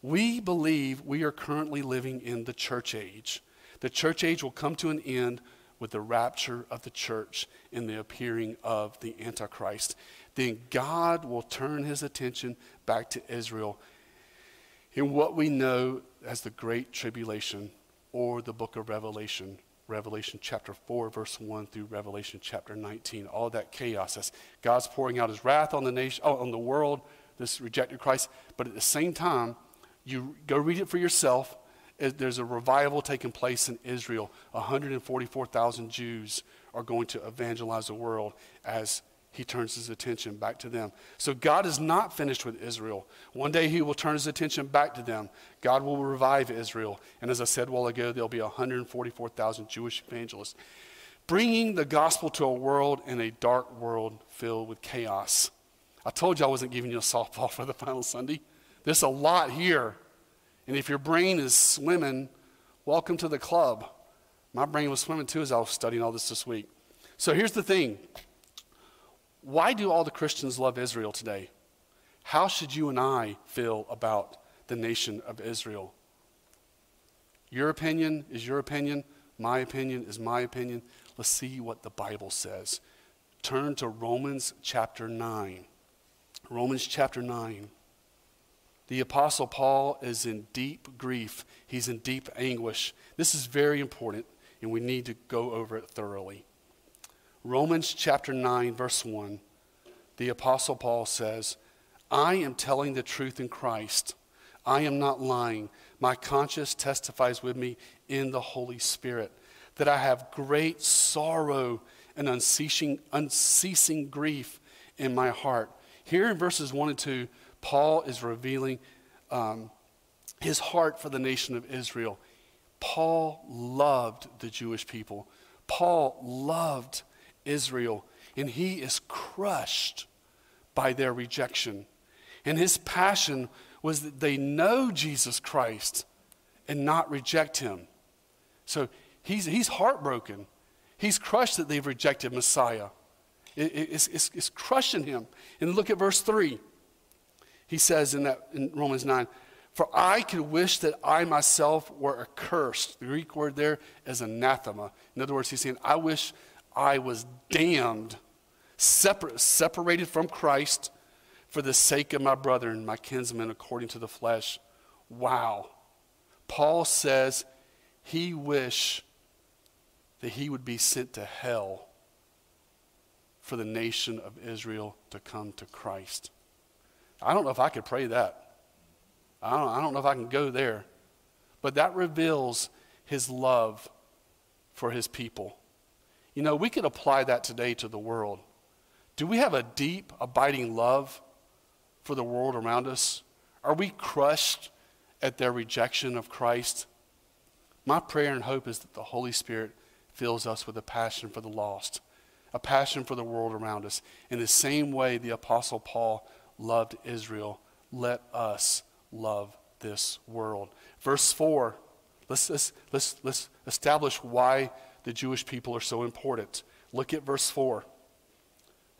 We 0.00 0.40
believe 0.40 1.02
we 1.02 1.22
are 1.22 1.32
currently 1.32 1.82
living 1.82 2.20
in 2.20 2.44
the 2.44 2.52
church 2.52 2.94
age. 2.94 3.42
The 3.80 3.90
church 3.90 4.22
age 4.22 4.42
will 4.42 4.52
come 4.52 4.76
to 4.76 4.90
an 4.90 5.00
end 5.00 5.40
with 5.80 5.90
the 5.90 6.00
rapture 6.00 6.66
of 6.70 6.82
the 6.82 6.90
church 6.90 7.48
and 7.72 7.88
the 7.88 7.98
appearing 7.98 8.56
of 8.62 8.98
the 9.00 9.16
Antichrist. 9.20 9.96
Then 10.36 10.60
God 10.70 11.24
will 11.24 11.42
turn 11.42 11.82
his 11.84 12.04
attention 12.04 12.56
back 12.86 13.10
to 13.10 13.22
Israel 13.32 13.80
in 14.94 15.12
what 15.12 15.34
we 15.34 15.48
know 15.48 16.02
as 16.24 16.42
the 16.42 16.50
Great 16.50 16.92
Tribulation 16.92 17.70
or 18.12 18.42
the 18.42 18.52
book 18.52 18.76
of 18.76 18.88
Revelation. 18.88 19.58
Revelation 19.88 20.38
chapter 20.40 20.74
4, 20.74 21.10
verse 21.10 21.40
1 21.40 21.66
through 21.66 21.84
Revelation 21.84 22.40
chapter 22.42 22.76
19. 22.76 23.26
All 23.26 23.50
that 23.50 23.72
chaos 23.72 24.16
as 24.16 24.32
God's 24.62 24.86
pouring 24.86 25.18
out 25.18 25.28
his 25.28 25.44
wrath 25.44 25.74
on 25.74 25.84
the 25.84 25.92
nation, 25.92 26.22
oh, 26.24 26.36
on 26.36 26.50
the 26.50 26.58
world, 26.58 27.00
this 27.38 27.60
rejected 27.60 27.98
Christ, 27.98 28.30
but 28.56 28.66
at 28.66 28.74
the 28.74 28.80
same 28.80 29.12
time, 29.12 29.56
You 30.04 30.34
go 30.46 30.56
read 30.56 30.78
it 30.78 30.88
for 30.88 30.98
yourself. 30.98 31.56
Uh, 32.00 32.10
there's 32.16 32.38
a 32.38 32.44
revival 32.44 33.02
taking 33.02 33.30
place 33.30 33.68
in 33.68 33.78
Israel. 33.84 34.32
144,000 34.52 35.90
Jews 35.90 36.42
are 36.74 36.82
going 36.82 37.06
to 37.06 37.24
evangelize 37.26 37.86
the 37.86 37.94
world 37.94 38.32
as 38.64 39.02
he 39.32 39.44
turns 39.44 39.74
his 39.74 39.90
attention 39.90 40.36
back 40.36 40.58
to 40.60 40.68
them. 40.68 40.92
So 41.18 41.34
God 41.34 41.66
is 41.66 41.80
not 41.80 42.14
finished 42.16 42.44
with 42.44 42.62
Israel. 42.62 43.06
One 43.32 43.50
day 43.50 43.68
he 43.68 43.82
will 43.82 43.94
turn 43.94 44.12
his 44.12 44.26
attention 44.26 44.66
back 44.66 44.94
to 44.94 45.02
them. 45.02 45.30
God 45.60 45.82
will 45.82 45.96
revive 45.96 46.50
Israel. 46.50 47.00
And 47.20 47.30
as 47.30 47.40
I 47.40 47.44
said 47.44 47.68
a 47.68 47.72
while 47.72 47.86
ago, 47.86 48.12
there'll 48.12 48.28
be 48.28 48.40
144,000 48.40 49.68
Jewish 49.68 50.04
evangelists 50.06 50.54
bringing 51.26 51.74
the 51.74 51.84
gospel 51.84 52.28
to 52.30 52.44
a 52.44 52.52
world 52.52 53.00
in 53.06 53.20
a 53.20 53.30
dark 53.30 53.78
world 53.80 54.18
filled 54.28 54.68
with 54.68 54.80
chaos. 54.82 55.50
I 56.04 56.10
told 56.10 56.38
you 56.38 56.46
I 56.46 56.48
wasn't 56.48 56.72
giving 56.72 56.90
you 56.90 56.98
a 56.98 57.00
softball 57.00 57.50
for 57.50 57.64
the 57.64 57.74
final 57.74 58.02
Sunday. 58.02 58.40
There's 58.84 59.02
a 59.02 59.08
lot 59.08 59.50
here. 59.50 59.96
And 60.66 60.76
if 60.76 60.88
your 60.88 60.98
brain 60.98 61.38
is 61.38 61.54
swimming, 61.54 62.28
welcome 62.84 63.16
to 63.18 63.28
the 63.28 63.38
club. 63.38 63.88
My 64.52 64.66
brain 64.66 64.90
was 64.90 65.00
swimming 65.00 65.26
too 65.26 65.40
as 65.40 65.52
I 65.52 65.58
was 65.58 65.70
studying 65.70 66.02
all 66.02 66.12
this 66.12 66.28
this 66.28 66.46
week. 66.46 66.68
So 67.16 67.34
here's 67.34 67.52
the 67.52 67.62
thing 67.62 67.98
why 69.42 69.72
do 69.72 69.90
all 69.90 70.04
the 70.04 70.10
Christians 70.10 70.58
love 70.58 70.78
Israel 70.78 71.12
today? 71.12 71.50
How 72.22 72.48
should 72.48 72.74
you 72.74 72.88
and 72.88 72.98
I 72.98 73.36
feel 73.46 73.86
about 73.90 74.36
the 74.68 74.76
nation 74.76 75.20
of 75.26 75.40
Israel? 75.40 75.92
Your 77.50 77.68
opinion 77.68 78.24
is 78.30 78.46
your 78.46 78.58
opinion. 78.58 79.04
My 79.38 79.58
opinion 79.58 80.06
is 80.08 80.18
my 80.18 80.40
opinion. 80.40 80.82
Let's 81.18 81.28
see 81.28 81.60
what 81.60 81.82
the 81.82 81.90
Bible 81.90 82.30
says. 82.30 82.80
Turn 83.42 83.74
to 83.76 83.88
Romans 83.88 84.54
chapter 84.62 85.08
9. 85.08 85.64
Romans 86.48 86.86
chapter 86.86 87.20
9. 87.20 87.68
The 88.86 89.00
Apostle 89.00 89.46
Paul 89.46 89.98
is 90.02 90.26
in 90.26 90.46
deep 90.52 90.96
grief, 90.98 91.44
he's 91.66 91.88
in 91.88 91.98
deep 91.98 92.28
anguish. 92.36 92.94
This 93.16 93.34
is 93.34 93.46
very 93.46 93.80
important, 93.80 94.26
and 94.60 94.70
we 94.70 94.80
need 94.80 95.06
to 95.06 95.14
go 95.28 95.52
over 95.52 95.76
it 95.76 95.90
thoroughly. 95.90 96.44
Romans 97.44 97.92
chapter 97.92 98.32
9, 98.32 98.74
verse 98.74 99.04
1, 99.04 99.40
the 100.16 100.28
Apostle 100.28 100.76
Paul 100.76 101.06
says, 101.06 101.56
I 102.08 102.34
am 102.34 102.54
telling 102.54 102.94
the 102.94 103.02
truth 103.02 103.40
in 103.40 103.48
Christ. 103.48 104.14
I 104.64 104.82
am 104.82 105.00
not 105.00 105.20
lying. 105.20 105.68
My 105.98 106.14
conscience 106.14 106.72
testifies 106.74 107.42
with 107.42 107.56
me 107.56 107.76
in 108.08 108.30
the 108.30 108.40
Holy 108.40 108.78
Spirit 108.78 109.32
that 109.76 109.88
I 109.88 109.96
have 109.96 110.30
great 110.30 110.82
sorrow 110.82 111.82
and 112.16 112.28
unceasing, 112.28 113.00
unceasing 113.12 114.08
grief 114.08 114.60
in 114.98 115.14
my 115.14 115.30
heart. 115.30 115.70
Here 116.04 116.30
in 116.30 116.38
verses 116.38 116.72
1 116.72 116.90
and 116.90 116.98
2, 116.98 117.26
Paul 117.60 118.02
is 118.02 118.22
revealing 118.22 118.78
um, 119.32 119.70
his 120.40 120.58
heart 120.58 121.00
for 121.00 121.08
the 121.08 121.18
nation 121.18 121.56
of 121.56 121.68
Israel. 121.72 122.20
Paul 122.78 123.44
loved 123.48 124.28
the 124.40 124.50
Jewish 124.50 124.86
people. 124.86 125.28
Paul 125.66 126.18
loved 126.22 127.02
Israel, 127.44 128.04
and 128.36 128.50
he 128.50 128.74
is 128.74 129.00
crushed 129.08 130.06
by 130.74 130.92
their 130.92 131.12
rejection. 131.12 131.86
And 132.44 132.58
his 132.58 132.78
passion 132.78 133.48
was 133.82 134.00
that 134.02 134.20
they 134.20 134.36
know 134.36 134.90
Jesus 134.90 135.40
Christ 135.40 136.06
and 136.68 136.84
not 136.84 137.10
reject 137.10 137.58
him. 137.58 137.88
So 138.64 138.88
he's, 139.22 139.44
he's 139.44 139.68
heartbroken. 139.68 140.46
He's 140.96 141.18
crushed 141.18 141.56
that 141.56 141.68
they've 141.68 141.86
rejected 141.86 142.32
Messiah. 142.32 142.88
It, 143.56 143.72
it's, 143.74 144.08
it's, 144.08 144.30
it's 144.34 144.50
crushing 144.50 145.04
him. 145.04 145.26
And 145.60 145.74
look 145.74 145.90
at 145.90 145.98
verse 145.98 146.20
3. 146.20 146.58
He 147.66 147.78
says 147.78 148.14
in, 148.14 148.24
that, 148.24 148.48
in 148.54 148.70
Romans 148.74 149.04
9, 149.04 149.26
For 149.72 149.88
I 149.92 150.22
could 150.22 150.40
wish 150.40 150.78
that 150.78 150.94
I 151.02 151.24
myself 151.24 151.90
were 151.90 152.20
accursed. 152.20 153.00
The 153.00 153.06
Greek 153.06 153.34
word 153.34 153.56
there 153.56 153.78
is 154.06 154.20
anathema. 154.20 154.92
In 155.16 155.22
other 155.22 155.34
words, 155.34 155.50
he's 155.50 155.60
saying, 155.60 155.78
I 155.82 155.96
wish 155.96 156.32
I 156.74 156.98
was 156.98 157.26
damned, 157.50 158.16
separate, 158.76 159.40
separated 159.40 160.08
from 160.08 160.28
Christ 160.28 160.90
for 161.48 161.62
the 161.62 161.74
sake 161.74 162.12
of 162.12 162.22
my 162.22 162.34
brethren, 162.34 162.86
my 162.86 162.96
kinsmen, 162.96 163.50
according 163.50 163.88
to 163.90 163.98
the 163.98 164.08
flesh. 164.08 164.58
Wow. 165.08 165.68
Paul 166.48 166.84
says 166.84 167.44
he 168.02 168.34
wish 168.34 169.02
that 170.20 170.30
he 170.30 170.48
would 170.48 170.64
be 170.64 170.78
sent 170.78 171.12
to 171.14 171.24
hell 171.24 171.88
for 173.40 173.56
the 173.56 173.64
nation 173.64 174.18
of 174.20 174.38
Israel 174.38 174.96
to 175.10 175.18
come 175.20 175.52
to 175.54 175.66
Christ. 175.66 176.30
I 177.20 177.34
don't 177.34 177.44
know 177.44 177.50
if 177.50 177.58
I 177.58 177.68
could 177.68 177.84
pray 177.84 178.06
that. 178.06 178.54
I 179.42 179.50
don't, 179.50 179.68
I 179.68 179.80
don't 179.80 179.92
know 179.92 179.98
if 179.98 180.06
I 180.06 180.14
can 180.14 180.28
go 180.28 180.50
there. 180.50 180.84
But 181.60 181.74
that 181.74 181.94
reveals 181.94 182.70
his 183.04 183.28
love 183.28 183.88
for 184.72 184.90
his 184.90 185.08
people. 185.08 185.56
You 186.34 186.42
know, 186.42 186.56
we 186.56 186.70
could 186.70 186.84
apply 186.84 187.24
that 187.24 187.44
today 187.44 187.74
to 187.74 187.88
the 187.88 187.98
world. 187.98 188.40
Do 189.16 189.26
we 189.26 189.38
have 189.38 189.54
a 189.54 189.62
deep, 189.62 190.12
abiding 190.20 190.74
love 190.74 191.20
for 192.04 192.14
the 192.14 192.24
world 192.24 192.54
around 192.54 192.86
us? 192.86 193.22
Are 193.62 193.74
we 193.74 193.90
crushed 193.90 194.70
at 195.20 195.38
their 195.38 195.52
rejection 195.52 196.16
of 196.16 196.28
Christ? 196.28 196.86
My 197.84 198.00
prayer 198.00 198.32
and 198.32 198.44
hope 198.44 198.66
is 198.66 198.78
that 198.78 198.94
the 198.94 199.02
Holy 199.02 199.32
Spirit 199.32 199.72
fills 200.12 200.46
us 200.46 200.66
with 200.66 200.76
a 200.76 200.82
passion 200.82 201.28
for 201.28 201.40
the 201.40 201.48
lost, 201.48 202.00
a 202.54 202.58
passion 202.58 203.04
for 203.04 203.14
the 203.14 203.24
world 203.24 203.52
around 203.52 203.84
us. 203.84 204.02
In 204.30 204.38
the 204.38 204.46
same 204.46 204.92
way 204.92 205.18
the 205.18 205.30
Apostle 205.30 205.80
Paul 205.80 206.26
loved 206.58 206.96
Israel, 207.04 207.60
let 207.90 208.22
us 208.32 208.82
love 209.10 209.56
this 209.80 210.18
world. 210.26 210.68
Verse 211.00 211.32
4, 211.32 211.76
let's, 212.28 212.48
let's, 212.48 212.72
let's, 212.92 213.16
let's 213.22 213.48
establish 213.66 214.22
why 214.22 214.70
the 215.04 215.12
Jewish 215.12 215.44
people 215.44 215.76
are 215.76 215.80
so 215.80 216.02
important. 216.02 216.62
Look 216.92 217.14
at 217.14 217.24
verse 217.24 217.50
4. 217.50 217.84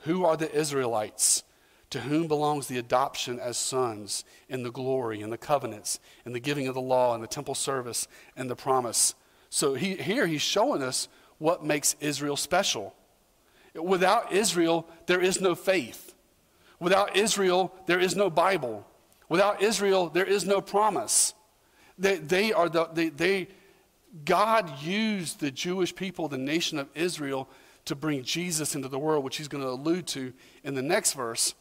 Who 0.01 0.25
are 0.25 0.37
the 0.37 0.53
Israelites? 0.53 1.45
To 1.91 2.01
whom 2.01 2.27
belongs 2.27 2.69
the 2.69 2.79
adoption 2.79 3.39
as 3.39 3.59
sons, 3.59 4.25
and 4.49 4.65
the 4.65 4.73
glory, 4.73 5.21
and 5.21 5.33
the 5.33 5.39
covenants, 5.39 6.01
and 6.25 6.35
the 6.35 6.41
giving 6.41 6.67
of 6.67 6.75
the 6.75 6.81
law, 6.81 7.15
and 7.15 7.23
the 7.23 7.29
temple 7.29 7.55
service, 7.55 8.09
and 8.35 8.49
the 8.49 8.57
promise? 8.57 9.15
So 9.51 9.75
he, 9.75 9.97
here 9.97 10.27
he's 10.27 10.41
showing 10.41 10.83
us 10.83 11.09
what 11.37 11.63
makes 11.63 11.95
Israel 12.01 12.37
special. 12.37 12.95
Without 13.75 14.33
Israel, 14.33 14.89
there 15.07 15.21
is 15.21 15.41
no 15.41 15.55
faith. 15.55 16.15
Without 16.81 17.17
Israel, 17.17 17.75
there 17.87 18.01
is 18.01 18.17
no 18.17 18.31
Bible. 18.31 18.87
Without 19.29 19.63
Israel, 19.63 20.09
there 20.09 20.25
is 20.25 20.47
no 20.47 20.61
promise. 20.61 21.35
They, 21.99 22.17
they 22.17 22.53
are 22.53 22.69
the, 22.69 22.89
they, 22.93 23.09
they, 23.11 23.49
God 24.25 24.81
used 24.81 25.41
the 25.41 25.51
Jewish 25.51 25.95
people, 25.95 26.29
the 26.29 26.39
nation 26.39 26.79
of 26.79 26.89
Israel, 26.95 27.49
to 27.87 27.95
bring 27.95 28.23
Jesus 28.23 28.75
into 28.75 28.89
the 28.89 28.99
world, 28.99 29.25
which 29.25 29.37
he's 29.37 29.49
going 29.49 29.65
to 29.65 29.71
allude 29.71 30.07
to 30.09 30.33
in 30.63 30.75
the 30.75 30.83
next 30.83 31.15
verse. 31.15 31.55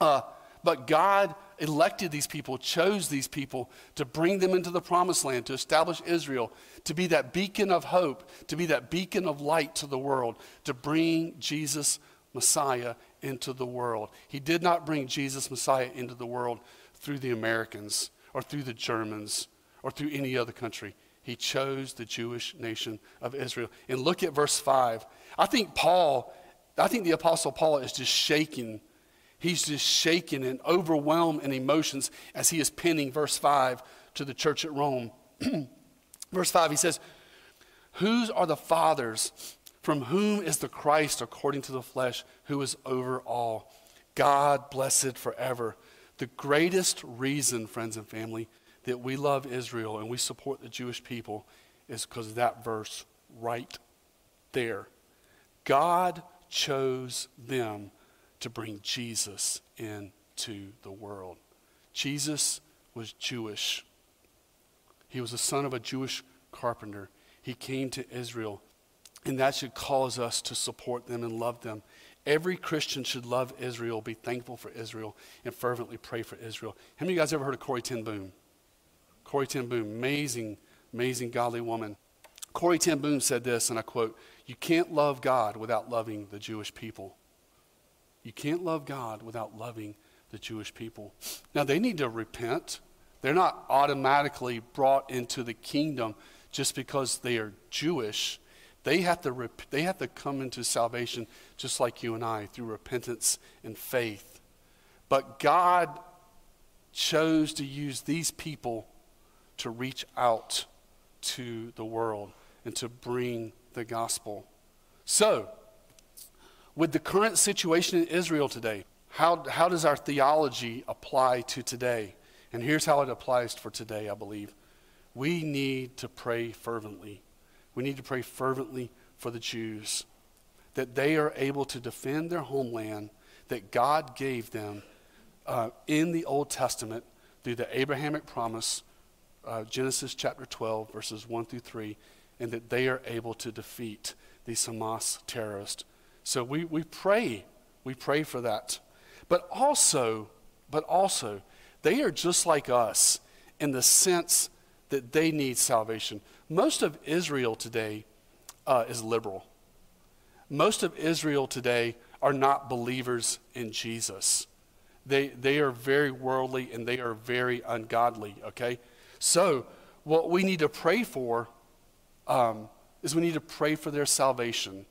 Uh, 0.00 0.22
but 0.64 0.86
God 0.86 1.34
elected 1.58 2.10
these 2.10 2.26
people, 2.26 2.58
chose 2.58 3.08
these 3.08 3.28
people 3.28 3.70
to 3.94 4.04
bring 4.04 4.38
them 4.38 4.52
into 4.52 4.70
the 4.70 4.80
promised 4.80 5.24
land, 5.24 5.46
to 5.46 5.52
establish 5.52 6.00
Israel, 6.06 6.50
to 6.84 6.94
be 6.94 7.06
that 7.08 7.32
beacon 7.32 7.70
of 7.70 7.84
hope, 7.84 8.28
to 8.48 8.56
be 8.56 8.66
that 8.66 8.90
beacon 8.90 9.28
of 9.28 9.40
light 9.40 9.74
to 9.76 9.86
the 9.86 9.98
world, 9.98 10.36
to 10.64 10.74
bring 10.74 11.34
Jesus, 11.38 12.00
Messiah, 12.32 12.94
into 13.20 13.52
the 13.52 13.66
world. 13.66 14.08
He 14.26 14.40
did 14.40 14.62
not 14.62 14.86
bring 14.86 15.06
Jesus, 15.06 15.50
Messiah, 15.50 15.90
into 15.94 16.14
the 16.14 16.26
world 16.26 16.60
through 16.94 17.18
the 17.18 17.30
Americans 17.30 18.10
or 18.32 18.42
through 18.42 18.62
the 18.62 18.74
Germans 18.74 19.48
or 19.82 19.90
through 19.90 20.10
any 20.10 20.36
other 20.36 20.52
country. 20.52 20.94
He 21.24 21.36
chose 21.36 21.94
the 21.94 22.04
Jewish 22.04 22.54
nation 22.54 23.00
of 23.22 23.34
Israel. 23.34 23.70
And 23.88 24.00
look 24.00 24.22
at 24.22 24.34
verse 24.34 24.60
5. 24.60 25.06
I 25.38 25.46
think 25.46 25.74
Paul, 25.74 26.32
I 26.76 26.86
think 26.86 27.04
the 27.04 27.12
Apostle 27.12 27.50
Paul 27.50 27.78
is 27.78 27.92
just 27.92 28.12
shaking. 28.12 28.82
He's 29.38 29.64
just 29.64 29.86
shaken 29.86 30.44
and 30.44 30.60
overwhelmed 30.66 31.42
in 31.42 31.52
emotions 31.52 32.10
as 32.34 32.50
he 32.50 32.60
is 32.60 32.68
penning 32.68 33.10
verse 33.10 33.38
5 33.38 33.82
to 34.14 34.24
the 34.26 34.34
church 34.34 34.66
at 34.66 34.72
Rome. 34.72 35.10
verse 36.32 36.50
5, 36.50 36.70
he 36.70 36.76
says, 36.76 37.00
Whose 37.94 38.28
are 38.28 38.46
the 38.46 38.56
fathers? 38.56 39.32
From 39.80 40.02
whom 40.02 40.42
is 40.42 40.58
the 40.58 40.68
Christ 40.68 41.22
according 41.22 41.62
to 41.62 41.72
the 41.72 41.82
flesh, 41.82 42.24
who 42.44 42.60
is 42.60 42.76
over 42.84 43.20
all? 43.20 43.72
God 44.14 44.70
blessed 44.70 45.16
forever. 45.16 45.76
The 46.18 46.26
greatest 46.26 47.02
reason, 47.02 47.66
friends 47.66 47.96
and 47.96 48.06
family, 48.06 48.48
that 48.84 49.00
we 49.00 49.16
love 49.16 49.46
Israel 49.46 49.98
and 49.98 50.08
we 50.08 50.16
support 50.16 50.60
the 50.60 50.68
Jewish 50.68 51.02
people 51.02 51.46
is 51.88 52.06
because 52.06 52.28
of 52.28 52.34
that 52.36 52.64
verse 52.64 53.04
right 53.40 53.76
there. 54.52 54.88
God 55.64 56.22
chose 56.48 57.28
them 57.38 57.90
to 58.40 58.50
bring 58.50 58.80
Jesus 58.82 59.60
into 59.76 60.72
the 60.82 60.92
world. 60.92 61.36
Jesus 61.92 62.60
was 62.94 63.12
Jewish. 63.12 63.84
He 65.08 65.20
was 65.20 65.30
the 65.30 65.38
son 65.38 65.64
of 65.64 65.74
a 65.74 65.80
Jewish 65.80 66.22
carpenter. 66.52 67.08
He 67.42 67.54
came 67.54 67.90
to 67.90 68.08
Israel, 68.10 68.62
and 69.24 69.38
that 69.38 69.54
should 69.54 69.74
cause 69.74 70.18
us 70.18 70.42
to 70.42 70.54
support 70.54 71.06
them 71.06 71.22
and 71.22 71.32
love 71.32 71.60
them. 71.62 71.82
Every 72.26 72.56
Christian 72.56 73.04
should 73.04 73.26
love 73.26 73.52
Israel, 73.60 74.00
be 74.00 74.14
thankful 74.14 74.56
for 74.56 74.70
Israel, 74.70 75.16
and 75.44 75.54
fervently 75.54 75.96
pray 75.96 76.22
for 76.22 76.36
Israel. 76.36 76.76
How 76.96 77.04
many 77.04 77.12
of 77.12 77.16
you 77.16 77.20
guys 77.20 77.32
ever 77.32 77.44
heard 77.44 77.54
of 77.54 77.60
Corrie 77.60 77.82
ten 77.82 78.02
Boom? 78.02 78.32
Corrie 79.34 79.48
ten 79.48 79.66
Boom, 79.66 79.80
amazing, 79.80 80.56
amazing 80.92 81.32
godly 81.32 81.60
woman. 81.60 81.96
Corrie 82.52 82.78
ten 82.78 82.98
Boom 82.98 83.18
said 83.18 83.42
this, 83.42 83.68
and 83.68 83.76
I 83.76 83.82
quote, 83.82 84.16
You 84.46 84.54
can't 84.54 84.94
love 84.94 85.20
God 85.20 85.56
without 85.56 85.90
loving 85.90 86.28
the 86.30 86.38
Jewish 86.38 86.72
people. 86.72 87.16
You 88.22 88.30
can't 88.32 88.62
love 88.64 88.84
God 88.84 89.24
without 89.24 89.58
loving 89.58 89.96
the 90.30 90.38
Jewish 90.38 90.72
people. 90.72 91.14
Now, 91.52 91.64
they 91.64 91.80
need 91.80 91.98
to 91.98 92.08
repent. 92.08 92.78
They're 93.22 93.34
not 93.34 93.64
automatically 93.68 94.60
brought 94.60 95.10
into 95.10 95.42
the 95.42 95.52
kingdom 95.52 96.14
just 96.52 96.76
because 96.76 97.18
they 97.18 97.36
are 97.38 97.54
Jewish. 97.70 98.38
They 98.84 99.00
have 99.00 99.20
to, 99.22 99.32
rep- 99.32 99.62
they 99.70 99.82
have 99.82 99.98
to 99.98 100.06
come 100.06 100.42
into 100.42 100.62
salvation 100.62 101.26
just 101.56 101.80
like 101.80 102.04
you 102.04 102.14
and 102.14 102.24
I 102.24 102.46
through 102.46 102.66
repentance 102.66 103.40
and 103.64 103.76
faith. 103.76 104.40
But 105.08 105.40
God 105.40 105.98
chose 106.92 107.52
to 107.54 107.64
use 107.64 108.02
these 108.02 108.30
people 108.30 108.86
to 109.58 109.70
reach 109.70 110.04
out 110.16 110.66
to 111.22 111.72
the 111.76 111.84
world 111.84 112.32
and 112.64 112.74
to 112.76 112.88
bring 112.88 113.52
the 113.74 113.84
gospel. 113.84 114.46
So, 115.04 115.48
with 116.74 116.92
the 116.92 116.98
current 116.98 117.38
situation 117.38 118.00
in 118.00 118.08
Israel 118.08 118.48
today, 118.48 118.84
how, 119.10 119.44
how 119.48 119.68
does 119.68 119.84
our 119.84 119.96
theology 119.96 120.84
apply 120.88 121.42
to 121.42 121.62
today? 121.62 122.16
And 122.52 122.62
here's 122.62 122.84
how 122.84 123.00
it 123.02 123.08
applies 123.08 123.54
for 123.54 123.70
today, 123.70 124.08
I 124.08 124.14
believe. 124.14 124.54
We 125.14 125.44
need 125.44 125.96
to 125.98 126.08
pray 126.08 126.50
fervently. 126.50 127.22
We 127.74 127.84
need 127.84 127.96
to 127.96 128.02
pray 128.02 128.22
fervently 128.22 128.90
for 129.18 129.30
the 129.30 129.38
Jews 129.38 130.04
that 130.74 130.94
they 130.94 131.16
are 131.16 131.32
able 131.36 131.64
to 131.66 131.80
defend 131.80 132.30
their 132.30 132.40
homeland 132.40 133.10
that 133.48 133.70
God 133.70 134.16
gave 134.16 134.50
them 134.50 134.82
uh, 135.46 135.70
in 135.86 136.12
the 136.12 136.24
Old 136.24 136.50
Testament 136.50 137.04
through 137.42 137.56
the 137.56 137.78
Abrahamic 137.78 138.26
promise, 138.26 138.82
uh, 139.46 139.64
Genesis 139.64 140.14
chapter 140.14 140.46
12, 140.46 140.92
verses 140.92 141.28
1 141.28 141.46
through 141.46 141.60
3, 141.60 141.96
and 142.40 142.50
that 142.50 142.70
they 142.70 142.88
are 142.88 143.00
able 143.06 143.34
to 143.34 143.52
defeat 143.52 144.14
these 144.44 144.66
Hamas 144.66 145.18
terrorists. 145.26 145.84
So 146.24 146.42
we, 146.42 146.64
we 146.64 146.82
pray, 146.82 147.44
we 147.84 147.94
pray 147.94 148.22
for 148.22 148.40
that. 148.40 148.78
But 149.28 149.48
also, 149.50 150.28
but 150.70 150.84
also, 150.84 151.42
they 151.82 152.02
are 152.02 152.10
just 152.10 152.46
like 152.46 152.68
us 152.68 153.20
in 153.60 153.72
the 153.72 153.82
sense 153.82 154.50
that 154.88 155.12
they 155.12 155.30
need 155.30 155.58
salvation. 155.58 156.20
Most 156.48 156.82
of 156.82 156.98
Israel 157.04 157.54
today 157.54 158.04
uh, 158.66 158.84
is 158.88 159.02
liberal. 159.02 159.46
Most 160.50 160.82
of 160.82 160.96
Israel 160.98 161.46
today 161.46 161.96
are 162.22 162.32
not 162.32 162.68
believers 162.68 163.38
in 163.54 163.72
Jesus. 163.72 164.46
They, 165.06 165.28
they 165.28 165.58
are 165.58 165.70
very 165.70 166.10
worldly 166.10 166.70
and 166.72 166.86
they 166.86 166.98
are 166.98 167.14
very 167.14 167.62
ungodly, 167.66 168.36
okay? 168.46 168.78
So, 169.24 169.64
what 170.02 170.28
we 170.28 170.44
need 170.44 170.58
to 170.58 170.68
pray 170.68 171.02
for 171.02 171.48
um, 172.26 172.68
is 173.02 173.14
we 173.14 173.22
need 173.22 173.32
to 173.32 173.40
pray 173.40 173.74
for 173.74 173.90
their 173.90 174.04
salvation. 174.04 174.84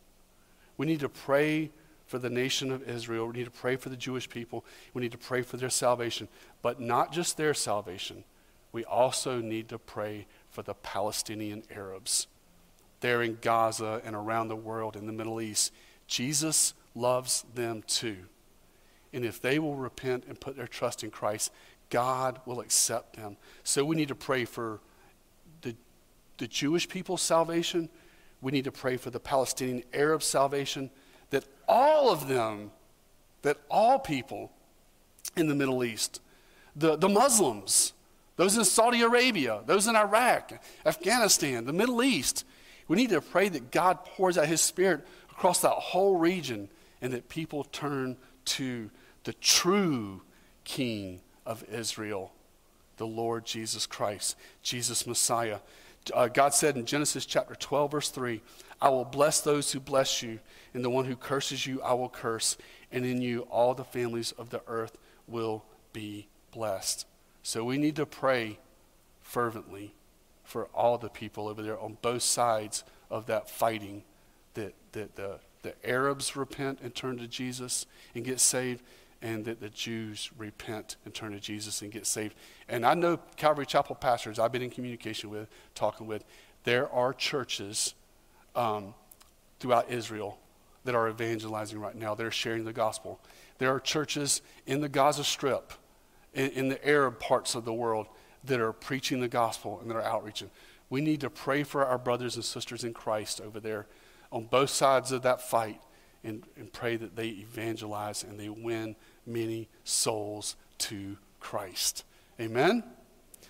We 0.75 0.87
need 0.87 1.01
to 1.01 1.07
pray 1.07 1.69
for 2.07 2.17
the 2.17 2.31
nation 2.31 2.71
of 2.71 2.81
Israel. 2.89 3.27
We 3.27 3.33
need 3.33 3.45
to 3.45 3.51
pray 3.51 3.75
for 3.75 3.89
the 3.89 3.95
Jewish 3.95 4.27
people. 4.27 4.65
We 4.95 5.03
need 5.03 5.11
to 5.11 5.19
pray 5.19 5.43
for 5.43 5.57
their 5.57 5.69
salvation. 5.69 6.27
But 6.63 6.81
not 6.81 7.11
just 7.11 7.37
their 7.37 7.53
salvation, 7.53 8.23
we 8.71 8.83
also 8.85 9.39
need 9.39 9.69
to 9.69 9.77
pray 9.77 10.25
for 10.49 10.63
the 10.63 10.73
Palestinian 10.73 11.61
Arabs 11.69 12.25
there 13.01 13.21
in 13.21 13.37
Gaza 13.39 14.01
and 14.03 14.15
around 14.15 14.47
the 14.47 14.55
world 14.55 14.95
in 14.95 15.05
the 15.05 15.13
Middle 15.13 15.41
East. 15.41 15.71
Jesus 16.07 16.73
loves 16.95 17.45
them 17.53 17.83
too. 17.85 18.17
And 19.13 19.23
if 19.23 19.39
they 19.39 19.59
will 19.59 19.75
repent 19.75 20.25
and 20.27 20.41
put 20.41 20.57
their 20.57 20.65
trust 20.65 21.03
in 21.03 21.11
Christ, 21.11 21.51
God 21.93 22.41
will 22.47 22.59
accept 22.59 23.17
them. 23.17 23.37
So 23.63 23.85
we 23.85 23.95
need 23.95 24.07
to 24.07 24.15
pray 24.15 24.45
for 24.45 24.79
the, 25.61 25.75
the 26.39 26.47
Jewish 26.47 26.89
people's 26.89 27.21
salvation. 27.21 27.87
We 28.41 28.51
need 28.51 28.63
to 28.63 28.71
pray 28.71 28.97
for 28.97 29.11
the 29.11 29.19
Palestinian 29.19 29.83
Arab 29.93 30.23
salvation, 30.23 30.89
that 31.29 31.45
all 31.67 32.11
of 32.11 32.27
them, 32.27 32.71
that 33.43 33.57
all 33.69 33.99
people 33.99 34.51
in 35.37 35.47
the 35.47 35.53
Middle 35.53 35.83
East, 35.83 36.19
the, 36.75 36.95
the 36.95 37.07
Muslims, 37.07 37.93
those 38.37 38.57
in 38.57 38.65
Saudi 38.65 39.01
Arabia, 39.01 39.61
those 39.67 39.85
in 39.85 39.95
Iraq, 39.95 40.51
Afghanistan, 40.87 41.65
the 41.65 41.73
Middle 41.73 42.01
East, 42.01 42.43
we 42.87 42.97
need 42.97 43.11
to 43.11 43.21
pray 43.21 43.49
that 43.49 43.69
God 43.69 44.03
pours 44.03 44.35
out 44.39 44.47
His 44.47 44.61
Spirit 44.61 45.05
across 45.29 45.61
that 45.61 45.69
whole 45.69 46.17
region 46.17 46.69
and 47.03 47.13
that 47.13 47.29
people 47.29 47.65
turn 47.65 48.17
to 48.45 48.89
the 49.25 49.33
true 49.33 50.23
King 50.63 51.21
of 51.45 51.63
Israel, 51.71 52.31
the 52.97 53.07
Lord 53.07 53.45
Jesus 53.45 53.85
Christ, 53.85 54.35
Jesus 54.61 55.07
Messiah. 55.07 55.59
Uh, 56.13 56.27
God 56.27 56.53
said 56.53 56.77
in 56.77 56.85
Genesis 56.85 57.25
chapter 57.25 57.55
12, 57.55 57.91
verse 57.91 58.09
3, 58.09 58.41
I 58.81 58.89
will 58.89 59.05
bless 59.05 59.39
those 59.39 59.71
who 59.71 59.79
bless 59.79 60.21
you, 60.21 60.39
and 60.73 60.83
the 60.83 60.89
one 60.89 61.05
who 61.05 61.15
curses 61.15 61.65
you, 61.65 61.81
I 61.81 61.93
will 61.93 62.09
curse, 62.09 62.57
and 62.91 63.05
in 63.05 63.21
you 63.21 63.41
all 63.49 63.73
the 63.73 63.85
families 63.85 64.33
of 64.33 64.49
the 64.49 64.61
earth 64.67 64.97
will 65.27 65.63
be 65.93 66.27
blessed. 66.51 67.05
So 67.43 67.63
we 67.63 67.77
need 67.77 67.95
to 67.95 68.05
pray 68.05 68.59
fervently 69.21 69.93
for 70.43 70.65
all 70.73 70.97
the 70.97 71.09
people 71.09 71.47
over 71.47 71.61
there 71.61 71.79
on 71.79 71.97
both 72.01 72.21
sides 72.21 72.83
of 73.09 73.25
that 73.27 73.49
fighting 73.49 74.03
that, 74.53 74.73
that 74.91 75.15
the, 75.15 75.39
the 75.61 75.73
Arabs 75.89 76.35
repent 76.35 76.79
and 76.83 76.93
turn 76.93 77.17
to 77.17 77.27
Jesus 77.27 77.85
and 78.13 78.23
get 78.23 78.39
saved, 78.39 78.83
and 79.23 79.45
that 79.45 79.61
the 79.61 79.69
Jews 79.69 80.29
repent 80.37 80.97
and 81.05 81.13
turn 81.13 81.31
to 81.31 81.39
Jesus 81.39 81.81
and 81.81 81.91
get 81.91 82.05
saved. 82.05 82.35
And 82.67 82.85
I 82.85 82.93
know 82.93 83.17
Calvary 83.37 83.65
Chapel 83.65 83.95
pastors 83.95 84.37
I've 84.37 84.51
been 84.51 84.61
in 84.61 84.69
communication 84.69 85.29
with, 85.29 85.47
talking 85.73 86.05
with, 86.05 86.25
there 86.65 86.91
are 86.91 87.13
churches 87.13 87.95
um, 88.53 88.93
throughout 89.59 89.89
Israel 89.89 90.37
that 90.83 90.93
are 90.93 91.07
evangelizing 91.07 91.79
right 91.79 91.95
now. 91.95 92.13
They're 92.13 92.31
sharing 92.31 92.65
the 92.65 92.73
gospel. 92.73 93.21
There 93.59 93.73
are 93.73 93.79
churches 93.79 94.41
in 94.67 94.81
the 94.81 94.89
Gaza 94.89 95.23
Strip, 95.23 95.71
in, 96.33 96.49
in 96.51 96.67
the 96.67 96.85
Arab 96.85 97.19
parts 97.19 97.55
of 97.55 97.63
the 97.63 97.73
world, 97.73 98.07
that 98.43 98.59
are 98.59 98.73
preaching 98.73 99.21
the 99.21 99.29
gospel 99.29 99.79
and 99.79 99.89
that 99.89 99.95
are 99.95 100.03
outreaching. 100.03 100.51
We 100.89 100.99
need 100.99 101.21
to 101.21 101.29
pray 101.29 101.63
for 101.63 101.85
our 101.85 101.97
brothers 101.97 102.35
and 102.35 102.43
sisters 102.43 102.83
in 102.83 102.93
Christ 102.93 103.39
over 103.39 103.61
there 103.61 103.87
on 104.33 104.45
both 104.45 104.69
sides 104.69 105.13
of 105.13 105.21
that 105.21 105.41
fight 105.41 105.79
and, 106.25 106.43
and 106.57 106.71
pray 106.73 106.97
that 106.97 107.15
they 107.15 107.27
evangelize 107.27 108.23
and 108.23 108.37
they 108.37 108.49
win 108.49 108.97
many 109.25 109.69
souls 109.83 110.55
to 110.79 111.17
Christ. 111.39 112.03
Amen? 112.39 112.83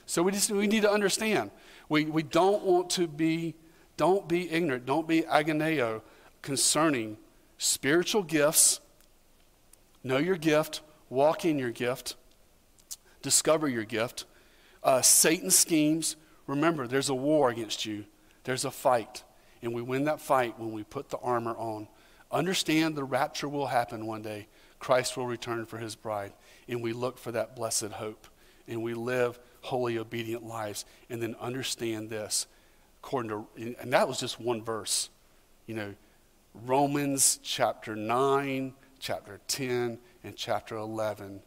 So 0.06 0.22
we 0.24 0.32
just 0.32 0.52
we 0.52 0.68
need 0.68 0.82
to 0.82 0.92
understand. 0.92 1.52
We, 1.90 2.06
we 2.06 2.24
don't 2.24 2.64
want 2.64 2.90
to 2.92 3.08
be, 3.08 3.56
don't 3.98 4.28
be 4.28 4.50
ignorant, 4.50 4.86
don't 4.86 5.08
be 5.08 5.22
agoneo 5.24 6.02
concerning 6.42 7.18
spiritual 7.58 8.24
gifts. 8.24 8.80
Know 10.04 10.18
your 10.18 10.38
gift, 10.38 10.82
walk 11.10 11.46
in 11.46 11.58
your 11.58 11.72
gift, 11.72 12.16
discover 13.22 13.68
your 13.68 13.86
gift 13.86 14.26
uh, 14.84 15.02
Satan's 15.02 15.56
schemes. 15.56 16.16
Remember, 16.46 16.88
there's 16.88 17.10
a 17.10 17.16
war 17.16 17.50
against 17.50 17.86
you, 17.86 18.06
there's 18.44 18.66
a 18.66 18.72
fight. 18.72 19.24
And 19.62 19.74
we 19.74 19.82
win 19.82 20.04
that 20.06 20.20
fight 20.20 20.60
when 20.60 20.74
we 20.74 20.84
put 20.84 21.10
the 21.10 21.18
armor 21.20 21.56
on. 21.56 21.88
Understand 22.32 22.96
the 22.96 23.06
rapture 23.06 23.48
will 23.48 23.68
happen 23.68 24.06
one 24.06 24.22
day. 24.22 24.48
Christ 24.84 25.16
will 25.16 25.28
return 25.28 25.66
for 25.66 25.78
his 25.78 25.96
bride. 25.96 26.34
And 26.68 26.84
we 26.84 26.92
look 26.92 27.18
for 27.18 27.32
that 27.32 27.56
blessed 27.56 27.94
hope. 27.94 28.28
And 28.68 28.84
we 28.84 28.94
live 28.94 29.40
holy, 29.62 29.98
obedient 29.98 30.44
lives. 30.44 30.84
And 31.10 31.22
then 31.22 31.38
understand 31.40 32.10
this. 32.10 32.48
According 33.02 33.30
to, 33.30 33.48
and 33.80 33.94
that 33.94 34.10
was 34.10 34.20
just 34.20 34.42
one 34.42 34.62
verse. 34.62 35.10
You 35.68 35.76
know, 35.76 35.96
Romans 36.66 37.40
chapter 37.42 37.96
9, 37.96 38.74
chapter 39.00 39.40
10, 39.48 40.00
and 40.22 40.36
chapter 40.36 40.76
11. 40.76 41.40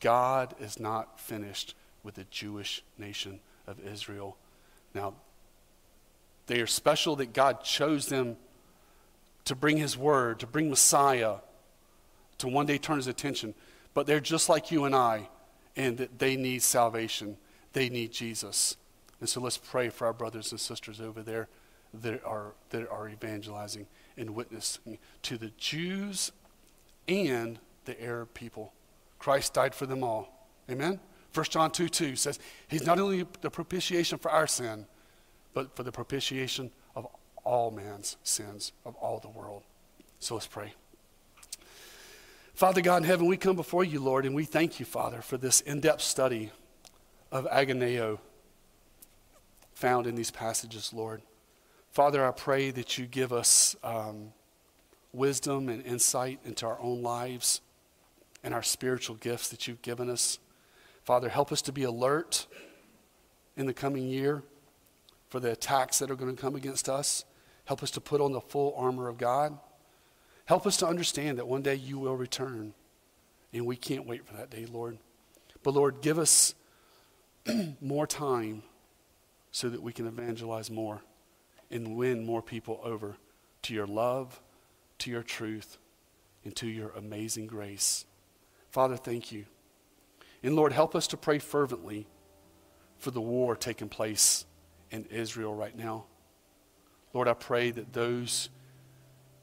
God 0.00 0.54
is 0.60 0.78
not 0.78 1.18
finished 1.18 1.74
with 2.02 2.16
the 2.16 2.24
Jewish 2.24 2.84
nation 2.98 3.40
of 3.66 3.80
Israel. 3.80 4.36
Now, 4.94 5.14
they 6.46 6.60
are 6.60 6.66
special 6.66 7.16
that 7.16 7.32
God 7.32 7.64
chose 7.64 8.08
them 8.08 8.36
to 9.46 9.54
bring 9.54 9.78
His 9.78 9.96
word, 9.96 10.40
to 10.40 10.46
bring 10.46 10.68
Messiah, 10.68 11.36
to 12.42 12.48
one 12.48 12.66
day 12.66 12.76
turn 12.76 12.96
His 12.96 13.06
attention. 13.06 13.54
But 13.94 14.06
they're 14.06 14.20
just 14.20 14.48
like 14.48 14.70
you 14.70 14.84
and 14.84 14.94
I, 14.94 15.28
and 15.76 16.08
they 16.18 16.36
need 16.36 16.62
salvation. 16.62 17.36
They 17.72 17.88
need 17.88 18.12
Jesus. 18.12 18.76
And 19.20 19.28
so 19.28 19.40
let's 19.40 19.58
pray 19.58 19.88
for 19.88 20.06
our 20.06 20.12
brothers 20.12 20.50
and 20.50 20.60
sisters 20.60 21.00
over 21.00 21.22
there 21.22 21.48
that 21.94 22.24
are, 22.24 22.54
that 22.70 22.90
are 22.90 23.08
evangelizing 23.08 23.86
and 24.16 24.34
witnessing 24.34 24.98
to 25.22 25.38
the 25.38 25.52
Jews 25.56 26.32
and 27.06 27.60
the 27.84 28.02
Arab 28.02 28.34
people. 28.34 28.72
Christ 29.20 29.54
died 29.54 29.74
for 29.74 29.86
them 29.86 30.02
all. 30.02 30.48
Amen? 30.68 30.98
1 31.34 31.46
John 31.46 31.70
2 31.70 31.88
2 31.88 32.16
says, 32.16 32.40
He's 32.66 32.84
not 32.84 32.98
only 32.98 33.24
the 33.40 33.50
propitiation 33.50 34.18
for 34.18 34.30
our 34.30 34.48
sin, 34.48 34.86
but 35.54 35.76
for 35.76 35.84
the 35.84 35.92
propitiation 35.92 36.72
of 36.96 37.06
all 37.44 37.70
man's 37.70 38.16
sins, 38.24 38.72
of 38.84 38.96
all 38.96 39.20
the 39.20 39.28
world. 39.28 39.62
So 40.18 40.34
let's 40.34 40.46
pray. 40.46 40.74
Father 42.54 42.82
God 42.82 42.98
in 42.98 43.04
heaven, 43.04 43.26
we 43.26 43.36
come 43.36 43.56
before 43.56 43.82
you, 43.82 43.98
Lord, 43.98 44.26
and 44.26 44.34
we 44.34 44.44
thank 44.44 44.78
you, 44.78 44.86
Father, 44.86 45.22
for 45.22 45.38
this 45.38 45.60
in 45.62 45.80
depth 45.80 46.02
study 46.02 46.50
of 47.30 47.46
agoneo, 47.46 48.18
found 49.72 50.06
in 50.06 50.14
these 50.14 50.30
passages, 50.30 50.92
Lord. 50.92 51.22
Father, 51.90 52.26
I 52.26 52.30
pray 52.30 52.70
that 52.70 52.98
you 52.98 53.06
give 53.06 53.32
us 53.32 53.74
um, 53.82 54.32
wisdom 55.12 55.68
and 55.68 55.84
insight 55.84 56.40
into 56.44 56.66
our 56.66 56.78
own 56.80 57.02
lives 57.02 57.62
and 58.44 58.52
our 58.52 58.62
spiritual 58.62 59.16
gifts 59.16 59.48
that 59.48 59.66
you've 59.66 59.82
given 59.82 60.10
us. 60.10 60.38
Father, 61.04 61.30
help 61.30 61.52
us 61.52 61.62
to 61.62 61.72
be 61.72 61.84
alert 61.84 62.46
in 63.56 63.66
the 63.66 63.74
coming 63.74 64.06
year 64.06 64.42
for 65.28 65.40
the 65.40 65.50
attacks 65.50 65.98
that 65.98 66.10
are 66.10 66.16
going 66.16 66.34
to 66.34 66.40
come 66.40 66.54
against 66.54 66.88
us. 66.88 67.24
Help 67.64 67.82
us 67.82 67.90
to 67.92 68.00
put 68.00 68.20
on 68.20 68.32
the 68.32 68.40
full 68.40 68.74
armor 68.76 69.08
of 69.08 69.16
God. 69.16 69.58
Help 70.46 70.66
us 70.66 70.76
to 70.78 70.86
understand 70.86 71.38
that 71.38 71.46
one 71.46 71.62
day 71.62 71.74
you 71.74 71.98
will 71.98 72.16
return, 72.16 72.74
and 73.52 73.66
we 73.66 73.76
can't 73.76 74.06
wait 74.06 74.26
for 74.26 74.34
that 74.34 74.50
day, 74.50 74.66
Lord. 74.66 74.98
But 75.62 75.74
Lord, 75.74 76.00
give 76.02 76.18
us 76.18 76.54
more 77.80 78.06
time 78.06 78.62
so 79.50 79.68
that 79.68 79.82
we 79.82 79.92
can 79.92 80.06
evangelize 80.06 80.70
more 80.70 81.02
and 81.70 81.96
win 81.96 82.24
more 82.24 82.42
people 82.42 82.80
over 82.82 83.16
to 83.62 83.74
your 83.74 83.86
love, 83.86 84.40
to 84.98 85.10
your 85.10 85.22
truth, 85.22 85.78
and 86.44 86.54
to 86.56 86.66
your 86.66 86.90
amazing 86.90 87.46
grace. 87.46 88.04
Father, 88.70 88.96
thank 88.96 89.30
you. 89.30 89.44
And 90.42 90.56
Lord, 90.56 90.72
help 90.72 90.96
us 90.96 91.06
to 91.08 91.16
pray 91.16 91.38
fervently 91.38 92.06
for 92.98 93.10
the 93.10 93.20
war 93.20 93.54
taking 93.54 93.88
place 93.88 94.44
in 94.90 95.04
Israel 95.06 95.54
right 95.54 95.76
now. 95.76 96.04
Lord, 97.12 97.28
I 97.28 97.34
pray 97.34 97.70
that 97.70 97.92
those 97.92 98.48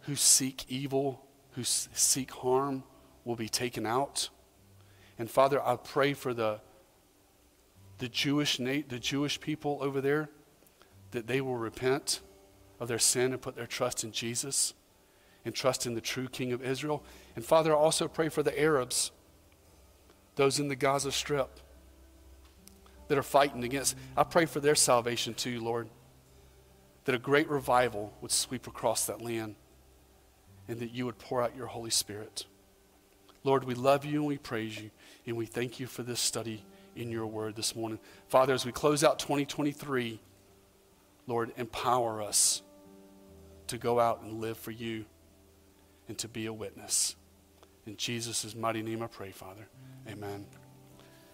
who 0.10 0.16
seek 0.16 0.66
evil, 0.68 1.24
who 1.52 1.64
seek 1.64 2.32
harm, 2.32 2.82
will 3.26 3.36
be 3.36 3.48
taken 3.48 3.86
out. 3.86 4.30
And 5.20 5.30
Father, 5.30 5.64
I 5.64 5.76
pray 5.76 6.14
for 6.14 6.34
the, 6.34 6.62
the, 8.00 8.10
Jewish, 8.10 8.58
the 8.58 9.00
Jewish 9.00 9.40
people 9.40 9.78
over 9.82 10.02
there 10.02 10.32
that 11.12 11.28
they 11.28 11.42
will 11.42 11.58
repent 11.58 12.22
of 12.80 12.88
their 12.88 12.98
sin 12.98 13.34
and 13.34 13.40
put 13.40 13.56
their 13.56 13.68
trust 13.68 14.04
in 14.04 14.12
Jesus 14.12 14.74
and 15.46 15.54
trust 15.54 15.86
in 15.86 15.94
the 15.94 16.02
true 16.02 16.28
King 16.28 16.54
of 16.54 16.64
Israel. 16.64 17.04
And 17.36 17.46
Father, 17.46 17.72
I 17.72 17.78
also 17.78 18.08
pray 18.08 18.30
for 18.30 18.42
the 18.42 18.60
Arabs, 18.60 19.12
those 20.38 20.60
in 20.60 20.70
the 20.70 20.76
Gaza 20.76 21.12
Strip 21.12 21.60
that 23.10 23.18
are 23.20 23.22
fighting 23.22 23.64
against. 23.64 23.96
I 24.18 24.24
pray 24.24 24.48
for 24.48 24.60
their 24.60 24.74
salvation 24.74 25.36
too, 25.36 25.60
Lord. 25.64 25.88
That 27.06 27.14
a 27.14 27.20
great 27.20 27.48
revival 27.48 28.12
would 28.22 28.32
sweep 28.32 28.66
across 28.66 29.06
that 29.06 29.22
land 29.22 29.54
and 30.70 30.80
that 30.80 30.94
you 30.94 31.06
would 31.06 31.18
pour 31.18 31.42
out 31.42 31.58
your 31.58 31.66
Holy 31.66 31.90
Spirit. 31.90 32.46
Lord, 33.44 33.64
we 33.64 33.74
love 33.74 34.06
you 34.06 34.20
and 34.20 34.28
we 34.28 34.38
praise 34.38 34.80
you, 34.80 34.92
and 35.26 35.36
we 35.36 35.46
thank 35.46 35.80
you 35.80 35.88
for 35.88 36.04
this 36.04 36.20
study 36.20 36.64
in 36.96 37.10
your 37.10 37.26
word 37.26 37.56
this 37.56 37.76
morning. 37.76 38.00
Father, 38.28 38.54
as 38.54 38.66
we 38.66 38.72
close 38.72 39.04
out 39.04 39.18
2023, 39.18 40.20
Lord, 41.26 41.52
empower 41.58 42.22
us 42.22 42.62
to 43.68 43.78
go 43.78 44.00
out 44.00 44.22
and 44.22 44.40
live 44.40 44.58
for 44.58 44.72
you 44.72 45.06
and 46.08 46.18
to 46.20 46.28
be 46.28 46.46
a 46.46 46.54
witness. 46.54 47.16
In 47.86 47.98
Jesus' 47.98 48.56
mighty 48.56 48.84
name 48.84 49.02
I 49.02 49.08
pray, 49.08 49.32
Father. 49.32 49.68
Amen. 50.08 50.46